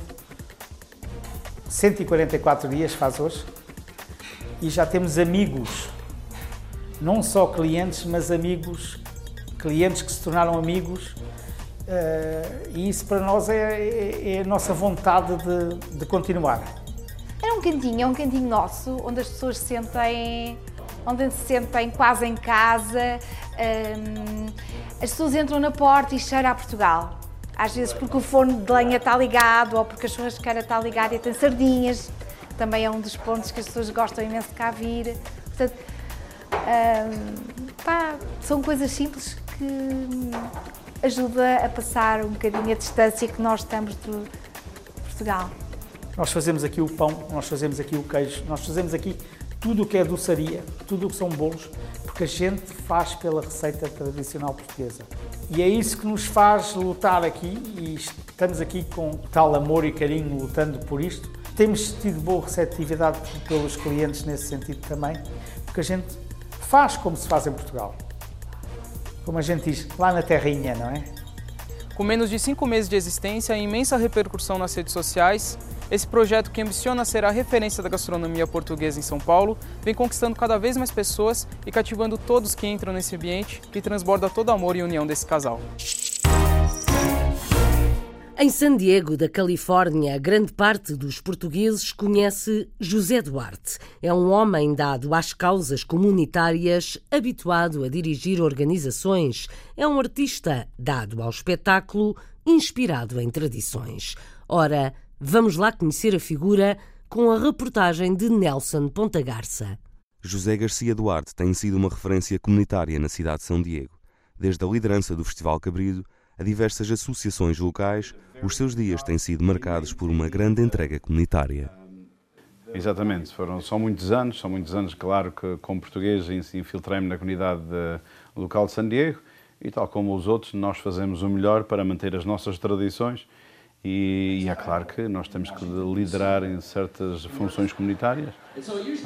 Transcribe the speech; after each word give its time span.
144 1.68 2.70
dias 2.70 2.94
faz 2.94 3.20
hoje, 3.20 3.44
e 4.62 4.70
já 4.70 4.86
temos 4.86 5.18
amigos, 5.18 5.90
não 7.02 7.24
só 7.24 7.48
clientes, 7.48 8.06
mas 8.06 8.30
amigos, 8.30 9.00
clientes 9.58 10.02
que 10.02 10.12
se 10.12 10.22
tornaram 10.22 10.58
amigos. 10.58 11.16
Uh, 11.90 12.70
e 12.76 12.88
isso 12.88 13.06
para 13.06 13.20
nós 13.20 13.50
é, 13.50 13.56
é, 13.56 14.36
é 14.36 14.42
a 14.42 14.44
nossa 14.44 14.74
vontade 14.74 15.36
de, 15.38 15.98
de 15.98 16.06
continuar. 16.06 16.79
Um 17.60 17.62
cantinho, 17.62 18.04
é 18.04 18.08
um 18.08 18.14
cantinho 18.14 18.48
nosso, 18.48 18.96
onde 19.04 19.20
as 19.20 19.28
pessoas 19.28 19.58
se 19.58 19.66
sentem, 19.66 20.58
onde 21.06 21.30
se 21.30 21.46
sentem 21.46 21.92
quase 21.92 22.26
em 22.26 22.34
casa. 22.34 23.20
As 24.94 25.10
pessoas 25.10 25.36
entram 25.36 25.60
na 25.60 25.70
porta 25.70 26.16
e 26.16 26.20
cheiram 26.20 26.52
a 26.52 26.56
Portugal. 26.56 27.20
Às 27.58 27.76
vezes 27.76 27.94
porque 27.94 28.16
o 28.16 28.22
forno 28.22 28.62
de 28.62 28.72
lenha 28.72 28.96
está 28.96 29.18
ligado 29.18 29.76
ou 29.76 29.84
porque 29.84 30.06
a 30.06 30.10
churrasqueira 30.10 30.62
está 30.62 30.80
ligada 30.80 31.16
e 31.16 31.20
tem 31.20 31.34
sardinhas. 31.34 32.10
Também 32.58 32.86
é 32.86 32.90
um 32.90 33.02
dos 33.02 33.18
pontos 33.18 33.52
que 33.52 33.60
as 33.60 33.66
pessoas 33.66 33.90
gostam 33.90 34.24
imenso 34.24 34.48
de 34.48 34.54
cá 34.54 34.72
vir. 34.72 35.18
Portanto, 35.48 35.74
pá, 37.84 38.16
são 38.40 38.62
coisas 38.62 38.90
simples 38.90 39.36
que 39.58 41.06
ajuda 41.06 41.58
a 41.58 41.68
passar 41.68 42.24
um 42.24 42.30
bocadinho 42.30 42.72
a 42.72 42.76
distância 42.76 43.28
que 43.28 43.42
nós 43.42 43.60
estamos 43.60 43.96
de 43.96 44.24
Portugal. 45.04 45.50
Nós 46.20 46.34
fazemos 46.34 46.66
aqui 46.66 46.82
o 46.82 46.86
pão, 46.86 47.28
nós 47.32 47.48
fazemos 47.48 47.80
aqui 47.80 47.96
o 47.96 48.04
queijo, 48.04 48.44
nós 48.46 48.66
fazemos 48.66 48.94
aqui 48.94 49.16
tudo 49.58 49.84
o 49.84 49.86
que 49.86 49.98
é 49.98 50.04
doçaria, 50.04 50.62
tudo 50.86 51.08
o 51.08 51.10
que 51.10 51.16
são 51.16 51.30
bolos, 51.30 51.70
porque 52.04 52.26
a 52.26 52.28
gente 52.28 52.74
faz 52.74 53.16
pela 53.16 53.42
receita 53.42 53.88
tradicional 53.88 54.54
portuguesa. 54.54 55.04
E 55.50 55.62
é 55.62 55.70
isso 55.70 55.98
que 55.98 56.06
nos 56.06 56.26
faz 56.26 56.76
lutar 56.76 57.24
aqui 57.24 57.58
e 57.78 57.96
estamos 57.96 58.60
aqui 58.60 58.84
com 58.94 59.12
tal 59.32 59.56
amor 59.56 59.86
e 59.86 59.94
carinho 59.94 60.38
lutando 60.38 60.86
por 60.88 61.00
isto. 61.00 61.30
Temos 61.56 61.94
tido 61.94 62.20
boa 62.20 62.44
receptividade 62.44 63.18
pelos 63.48 63.78
clientes 63.78 64.26
nesse 64.26 64.50
sentido 64.50 64.86
também, 64.90 65.14
porque 65.64 65.80
a 65.80 65.84
gente 65.86 66.18
faz 66.68 66.98
como 66.98 67.16
se 67.16 67.30
faz 67.30 67.48
em 67.48 67.54
Portugal. 67.54 67.96
Como 69.24 69.38
a 69.38 69.42
gente 69.42 69.72
diz, 69.72 69.88
lá 69.98 70.12
na 70.12 70.22
terrinha, 70.22 70.76
não 70.76 70.90
é? 70.90 71.02
Com 71.96 72.04
menos 72.04 72.30
de 72.30 72.38
cinco 72.38 72.68
meses 72.68 72.90
de 72.90 72.98
existência 72.98 73.58
e 73.58 73.64
imensa 73.64 73.96
repercussão 73.96 74.58
nas 74.58 74.76
redes 74.76 74.92
sociais, 74.92 75.58
esse 75.92 76.08
projeto, 76.08 76.52
que 76.52 76.62
ambiciona 76.62 77.04
ser 77.04 77.26
a 77.26 77.32
referência 77.32 77.82
da 77.82 77.90
gastronomia 77.90 78.46
portuguesa 78.46 79.00
em 79.00 79.04
São 79.04 79.20
Paulo, 79.20 79.58
vem 79.84 79.94
conquistando 79.94 80.36
cada 80.36 80.58
vez 80.58 80.78
mais 80.78 80.92
pessoas 80.92 81.48
e 81.66 81.72
cativando 81.72 82.18
todos 82.18 82.56
que 82.56 82.68
entram 82.68 82.94
nesse 82.94 83.16
ambiente 83.16 83.62
que 83.72 83.82
transborda 83.82 84.30
todo 84.30 84.52
amor 84.52 84.76
e 84.76 84.84
união 84.84 85.06
desse 85.06 85.26
casal. 85.26 85.60
Em 88.42 88.50
San 88.50 88.78
Diego, 88.78 89.18
da 89.18 89.28
Califórnia, 89.28 90.18
grande 90.18 90.54
parte 90.54 90.96
dos 90.96 91.20
portugueses 91.20 91.92
conhece 91.92 92.70
José 92.80 93.22
Duarte. 93.22 93.78
É 94.02 94.14
um 94.14 94.32
homem 94.32 94.74
dado 94.74 95.14
às 95.14 95.34
causas 95.34 95.84
comunitárias, 95.84 96.98
habituado 97.12 97.84
a 97.84 97.90
dirigir 97.90 98.42
organizações. 98.42 99.50
É 99.76 99.86
um 99.86 100.00
artista 100.00 100.70
dado 100.80 101.22
ao 101.22 101.30
espetáculo, 101.30 102.16
inspirado 102.46 103.20
em 103.20 103.30
tradições. 103.30 104.16
Ora, 104.48 104.94
Vamos 105.22 105.58
lá 105.58 105.70
conhecer 105.70 106.16
a 106.16 106.20
figura 106.20 106.78
com 107.10 107.30
a 107.30 107.38
reportagem 107.38 108.16
de 108.16 108.30
Nelson 108.30 108.88
Pontagarça. 108.88 109.78
José 110.22 110.56
Garcia 110.56 110.96
Duarte 110.96 111.36
tem 111.36 111.54
sido 111.54 111.76
uma 111.76 111.90
referência 111.90 112.40
comunitária 112.40 112.98
na 112.98 113.10
cidade 113.10 113.40
de 113.40 113.44
São 113.44 113.62
Diego, 113.62 114.00
desde 114.40 114.64
a 114.64 114.68
liderança 114.70 115.18
do 115.18 115.26
Festival 115.26 115.60
Cabrido 115.60 116.06
a 116.38 116.44
diversas 116.44 116.90
associações 116.90 117.60
locais, 117.60 118.16
os 118.42 118.56
seus 118.56 118.74
dias 118.74 119.04
têm 119.04 119.18
sido 119.18 119.44
marcados 119.44 119.92
por 119.92 120.10
uma 120.10 120.30
grande 120.30 120.62
entrega 120.62 120.98
comunitária. 121.02 121.70
Exatamente, 122.74 123.36
foram, 123.36 123.60
são 123.60 123.78
muitos 123.78 124.14
anos, 124.14 124.40
são 124.40 124.50
muitos 124.50 124.74
anos, 124.74 124.94
claro 124.94 125.34
que 125.34 125.58
como 125.58 125.82
português 125.82 126.30
infiltrei-me 126.30 127.10
na 127.10 127.18
comunidade 127.18 127.60
de, 127.64 128.00
local 128.38 128.68
de 128.68 128.72
San 128.72 128.88
Diego 128.88 129.20
e 129.60 129.70
tal 129.70 129.86
como 129.86 130.16
os 130.16 130.30
outros, 130.30 130.54
nós 130.54 130.78
fazemos 130.78 131.24
o 131.24 131.28
melhor 131.28 131.66
para 131.66 131.84
manter 131.84 132.16
as 132.16 132.24
nossas 132.24 132.58
tradições 132.58 133.28
e, 133.84 134.42
e 134.44 134.50
é 134.50 134.56
claro 134.56 134.86
que 134.86 135.08
nós 135.08 135.28
temos 135.28 135.50
que 135.52 135.64
liderar 135.64 136.44
em 136.44 136.60
certas 136.60 137.26
funções 137.26 137.72
comunitárias, 137.72 138.34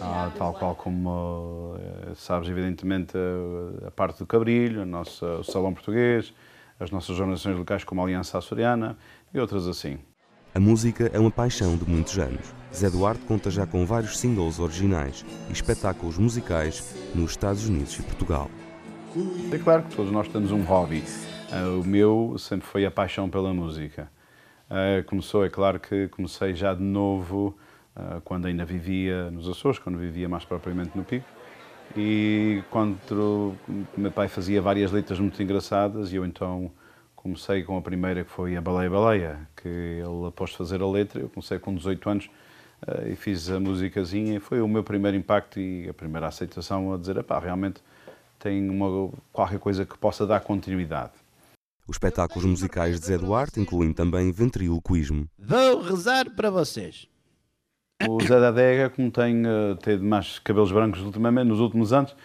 ah, 0.02 0.32
tal 0.36 0.54
qual 0.54 0.76
como 0.76 1.76
eh, 1.78 2.14
sabes, 2.16 2.50
evidentemente, 2.50 3.14
a, 3.16 3.88
a 3.88 3.92
parte 3.92 4.20
do 4.20 4.26
Cabrilho, 4.26 4.82
a 4.82 4.86
nossa, 4.86 5.26
o 5.26 5.44
Salão 5.44 5.74
Português, 5.74 6.34
as 6.80 6.90
nossas 6.90 7.20
organizações 7.20 7.58
locais 7.58 7.84
como 7.84 8.02
a 8.02 8.04
Aliança 8.04 8.38
Açoriana 8.38 8.98
e 9.34 9.40
outras 9.40 9.68
assim. 9.68 10.00
A 10.56 10.60
música 10.60 11.10
é 11.14 11.20
uma 11.20 11.32
paixão 11.32 11.76
de 11.76 11.90
muitos 11.90 12.18
anos. 12.20 12.54
Zé 12.74 12.90
Duarte 12.90 13.24
conta 13.26 13.50
já 13.50 13.66
com 13.66 13.86
vários 13.86 14.20
singles 14.20 14.60
originais 14.60 15.26
e 15.50 15.54
espetáculos 15.54 16.18
musicais 16.18 16.96
nos 17.16 17.32
Estados 17.32 17.68
Unidos 17.68 17.98
e 17.98 18.04
Portugal. 18.04 18.50
É 19.52 19.58
claro 19.58 19.84
que 19.84 19.96
todos 19.96 20.12
nós 20.12 20.28
temos 20.28 20.52
um 20.52 20.64
hobby. 20.64 21.04
Uh, 21.52 21.80
o 21.80 21.84
meu 21.84 22.36
sempre 22.38 22.68
foi 22.68 22.86
a 22.86 22.92
paixão 22.92 23.30
pela 23.30 23.54
música. 23.54 24.12
Uh, 24.74 25.04
começou, 25.04 25.46
é 25.46 25.52
claro 25.52 25.80
que 25.80 26.08
comecei 26.08 26.56
já 26.56 26.74
de 26.74 26.82
novo 26.82 27.56
uh, 27.96 28.20
quando 28.22 28.48
ainda 28.48 28.66
vivia 28.66 29.30
nos 29.30 29.48
Açores, 29.48 29.78
quando 29.78 30.00
vivia 30.00 30.28
mais 30.28 30.46
propriamente 30.46 30.98
no 30.98 31.04
Pico. 31.04 31.28
E 31.96 32.64
quando 32.72 33.56
meu 33.96 34.12
pai 34.12 34.28
fazia 34.28 34.60
várias 34.64 34.92
letras 34.92 35.20
muito 35.20 35.42
engraçadas 35.44 36.12
e 36.12 36.16
eu 36.16 36.26
então 36.26 36.72
comecei 37.16 37.62
com 37.62 37.78
a 37.78 37.82
primeira 37.84 38.24
que 38.24 38.32
foi 38.32 38.56
a 38.58 38.62
Baleia 38.62 38.90
Baleia, 38.90 39.48
que 39.56 39.68
ele 39.68 40.28
após 40.28 40.56
fazer 40.56 40.82
a 40.82 40.88
letra, 40.88 41.22
eu 41.22 41.30
comecei 41.30 41.60
com 41.60 41.76
18 41.76 42.10
anos 42.10 42.30
e 43.06 43.16
fiz 43.16 43.52
a 43.52 43.60
musicazinha 43.60 44.38
e 44.38 44.40
foi 44.40 44.60
o 44.60 44.68
meu 44.68 44.84
primeiro 44.84 45.16
impacto 45.16 45.60
e 45.60 45.88
a 45.88 45.94
primeira 45.94 46.26
aceitação 46.26 46.92
a 46.92 46.98
dizer, 46.98 47.22
pá, 47.24 47.38
realmente 47.38 47.80
tem 48.40 48.68
uma, 48.68 49.12
qualquer 49.32 49.60
coisa 49.60 49.86
que 49.86 49.96
possa 50.00 50.26
dar 50.26 50.40
continuidade. 50.40 51.23
Os 51.86 51.96
espetáculos 51.96 52.46
musicais 52.46 52.98
de 52.98 53.06
Zé 53.08 53.18
Duarte 53.18 53.60
incluem 53.60 53.92
também 53.92 54.32
ventriloquismo. 54.32 55.28
Vou 55.38 55.82
rezar 55.82 56.30
para 56.30 56.50
vocês. 56.50 57.08
O 58.08 58.22
Zé 58.24 58.40
da 58.40 58.50
Adega, 58.50 58.90
como 58.90 59.12
tem 59.12 59.46
uh, 59.46 59.76
tido 59.82 60.04
mais 60.04 60.40
cabelos 60.40 60.72
brancos 60.72 61.02
ultimamente, 61.02 61.48
nos 61.48 61.60
últimos 61.60 61.92
anos, 61.92 62.16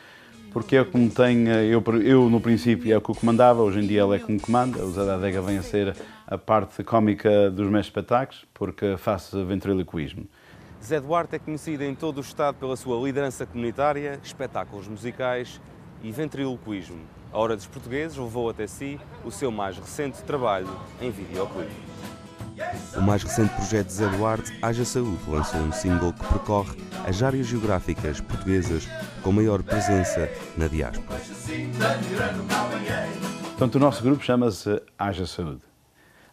porque 0.52 0.76
é 0.76 0.84
como 0.84 1.10
tem, 1.10 1.48
uh, 1.48 1.50
eu, 1.50 1.82
eu 2.00 2.30
no 2.30 2.40
princípio 2.40 2.92
é 2.92 2.96
o 2.96 3.00
que 3.00 3.10
eu 3.10 3.14
comandava, 3.16 3.60
hoje 3.60 3.80
em 3.80 3.86
dia 3.86 4.02
ele 4.02 4.14
é 4.14 4.18
que 4.20 4.30
me 4.30 4.38
comanda. 4.38 4.84
O 4.84 4.92
Zé 4.92 5.04
da 5.04 5.16
Adega 5.16 5.42
vem 5.42 5.58
a 5.58 5.62
ser 5.62 5.96
a 6.24 6.38
parte 6.38 6.84
cómica 6.84 7.50
dos 7.50 7.68
meus 7.68 7.86
espetáculos, 7.86 8.46
porque 8.54 8.96
faço 8.96 9.44
ventriloquismo. 9.44 10.24
Zé 10.82 11.00
Duarte 11.00 11.34
é 11.34 11.38
conhecido 11.40 11.82
em 11.82 11.96
todo 11.96 12.18
o 12.18 12.20
Estado 12.20 12.54
pela 12.54 12.76
sua 12.76 13.04
liderança 13.04 13.44
comunitária, 13.44 14.20
espetáculos 14.22 14.86
musicais 14.86 15.60
e 16.02 16.10
ventriloquismo. 16.10 17.00
A 17.32 17.38
Hora 17.38 17.56
dos 17.56 17.66
Portugueses 17.66 18.16
levou 18.16 18.48
até 18.48 18.66
si 18.66 18.98
o 19.24 19.30
seu 19.30 19.50
mais 19.50 19.76
recente 19.76 20.22
trabalho 20.22 20.68
em 21.00 21.10
videoclipe. 21.10 21.72
O 22.96 23.02
mais 23.02 23.22
recente 23.22 23.54
projeto 23.54 23.86
de 23.86 23.92
Zé 23.92 24.08
Duarte, 24.08 24.58
Haja 24.60 24.84
Saúde, 24.84 25.22
lançou 25.28 25.60
um 25.60 25.70
single 25.70 26.12
que 26.12 26.26
percorre 26.26 26.76
as 27.06 27.22
áreas 27.22 27.46
geográficas 27.46 28.20
portuguesas 28.20 28.88
com 29.22 29.30
maior 29.30 29.62
presença 29.62 30.28
na 30.56 30.66
diáspora. 30.66 31.20
Portanto, 33.50 33.74
o 33.76 33.78
nosso 33.78 34.02
grupo 34.02 34.24
chama-se 34.24 34.82
Haja 34.98 35.26
Saúde. 35.26 35.62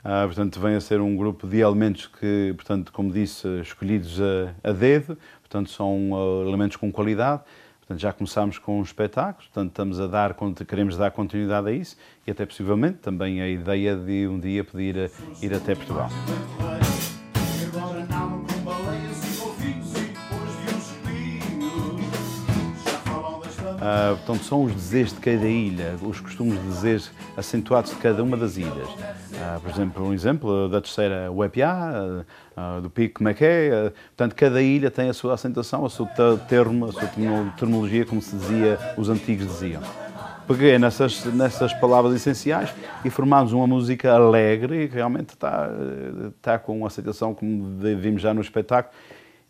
Ah, 0.03 0.23
portanto, 0.25 0.59
vem 0.59 0.75
a 0.75 0.81
ser 0.81 1.01
um 1.01 1.15
grupo 1.15 1.47
de 1.47 1.61
elementos 1.61 2.05
que, 2.05 2.53
portanto, 2.55 2.91
como 2.91 3.11
disse, 3.11 3.47
escolhidos 3.61 4.21
a, 4.21 4.69
a 4.69 4.71
dedo, 4.71 5.17
portanto, 5.41 5.71
são 5.71 6.11
uh, 6.11 6.47
elementos 6.47 6.77
com 6.77 6.91
qualidade, 6.91 7.41
Portanto, 7.85 8.01
já 8.01 8.11
começámos 8.11 8.57
com 8.57 8.79
um 8.79 8.81
espetáculo, 8.81 9.45
portanto, 9.45 9.69
estamos 9.69 9.99
a 9.99 10.07
dar, 10.07 10.35
queremos 10.67 10.97
dar 10.97 11.11
continuidade 11.11 11.69
a 11.69 11.71
isso 11.71 11.95
e 12.25 12.31
até 12.31 12.43
possivelmente 12.43 12.97
também 12.97 13.41
a 13.41 13.47
ideia 13.47 13.95
de 13.95 14.27
um 14.27 14.39
dia 14.39 14.63
poder 14.63 15.11
ir 15.39 15.53
até 15.53 15.75
Portugal. 15.75 16.09
Uh, 23.85 24.17
portanto, 24.17 24.43
são 24.45 24.63
os 24.63 24.73
desejos 24.73 25.13
de 25.13 25.19
cada 25.19 25.47
ilha, 25.47 25.93
os 26.01 26.19
costumes 26.19 26.59
de 26.59 26.67
desejos 26.69 27.11
acentuados 27.37 27.91
de 27.91 27.97
cada 27.97 28.23
uma 28.23 28.35
das 28.35 28.57
ilhas. 28.57 28.89
Uh, 28.89 29.61
por 29.61 29.69
exemplo, 29.69 30.07
um 30.07 30.11
exemplo 30.11 30.67
da 30.67 30.81
terceira, 30.81 31.31
o 31.31 31.41
uh, 31.43 32.81
do 32.81 32.89
Pico 32.89 33.23
Maqué. 33.23 33.91
portanto, 34.07 34.35
cada 34.35 34.59
ilha 34.59 34.89
tem 34.89 35.07
a 35.07 35.13
sua 35.13 35.35
acentuação, 35.35 35.85
a 35.85 35.89
sua 35.89 36.07
termo, 36.49 36.85
a 36.85 36.91
sua 36.93 37.07
terminologia, 37.57 38.05
como 38.05 38.23
se 38.23 38.35
dizia, 38.35 38.79
os 38.97 39.07
antigos 39.07 39.45
diziam. 39.45 39.83
Peguei 40.47 40.79
nessas, 40.79 41.23
nessas 41.25 41.71
palavras 41.73 42.15
essenciais 42.15 42.73
e 43.03 43.11
formámos 43.11 43.53
uma 43.53 43.67
música 43.67 44.13
alegre 44.13 44.85
e 44.85 44.87
realmente 44.87 45.29
está, 45.29 45.69
está 46.37 46.57
com 46.57 46.79
uma 46.79 46.87
aceitação 46.87 47.35
como 47.35 47.77
vimos 47.99 48.21
já 48.23 48.33
no 48.33 48.41
espetáculo. 48.41 48.95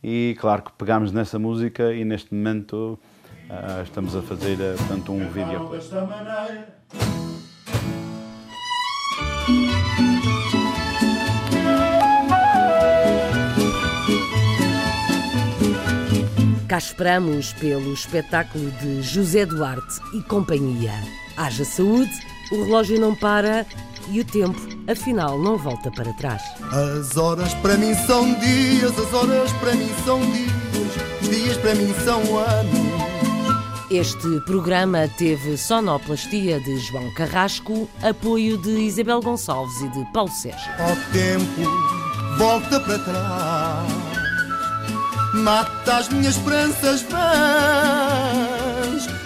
E 0.03 0.35
claro 0.39 0.61
que 0.61 0.71
pegámos 0.73 1.13
nessa 1.13 1.39
música 1.39 1.93
e 1.93 2.03
neste 2.03 2.33
momento 2.33 2.99
Uh, 3.47 3.83
estamos 3.83 4.15
a 4.15 4.21
fazer, 4.23 4.57
uh, 4.59 4.75
portanto, 4.75 5.11
um 5.11 5.29
vídeo. 5.29 5.69
Cá 16.67 16.79
esperamos 16.79 17.53
pelo 17.53 17.93
espetáculo 17.93 18.71
de 18.81 19.03
José 19.03 19.45
Duarte 19.45 19.99
e 20.15 20.23
companhia. 20.23 20.93
Haja 21.37 21.63
saúde, 21.63 22.11
o 22.51 22.63
relógio 22.63 22.99
não 22.99 23.13
para 23.13 23.63
e 24.09 24.21
o 24.21 24.25
tempo, 24.25 24.59
afinal, 24.89 25.37
não 25.37 25.55
volta 25.55 25.91
para 25.91 26.11
trás. 26.13 26.41
As 26.71 27.15
horas 27.15 27.53
para 27.55 27.77
mim 27.77 27.93
são 27.93 28.33
dias, 28.39 28.97
as 28.97 29.13
horas 29.13 29.51
para 29.53 29.75
mim 29.75 29.89
são 30.03 30.19
dias, 30.31 30.51
os 31.21 31.29
dias 31.29 31.57
para 31.57 31.75
mim 31.75 31.93
são 32.03 32.39
anos. 32.39 32.84
Este 33.91 34.39
programa 34.47 35.07
teve 35.15 35.55
sonoplastia 35.57 36.59
de 36.59 36.79
João 36.79 37.13
Carrasco, 37.13 37.87
apoio 38.01 38.57
de 38.57 38.71
Isabel 38.71 39.21
Gonçalves 39.21 39.79
e 39.79 39.87
de 39.89 40.03
Paulo 40.11 40.31
Sérgio. 40.31 40.71
O 40.73 40.95
tempo 41.13 41.61
volta 42.35 42.79
para 42.79 42.97
trás, 42.97 43.87
mata 45.35 45.97
as 45.97 46.09
minhas 46.09 46.35
esperanças 46.35 47.03
vãs, 47.03 47.25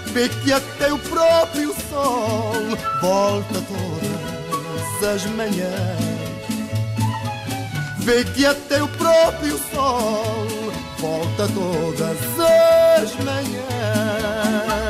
vê 0.08 0.28
que 0.28 0.52
até 0.52 0.92
o 0.92 1.00
próprio 1.00 1.74
sol 1.90 2.52
volta 3.02 3.62
todas 3.62 5.10
as 5.10 5.26
manhãs. 5.28 6.20
Vê 8.00 8.26
que 8.26 8.46
até 8.46 8.84
o 8.84 8.90
próprio 8.90 9.58
sol 9.72 10.59
volta 11.00 11.48
todas 11.54 12.40
as 12.40 13.16
manhãs. 13.24 14.89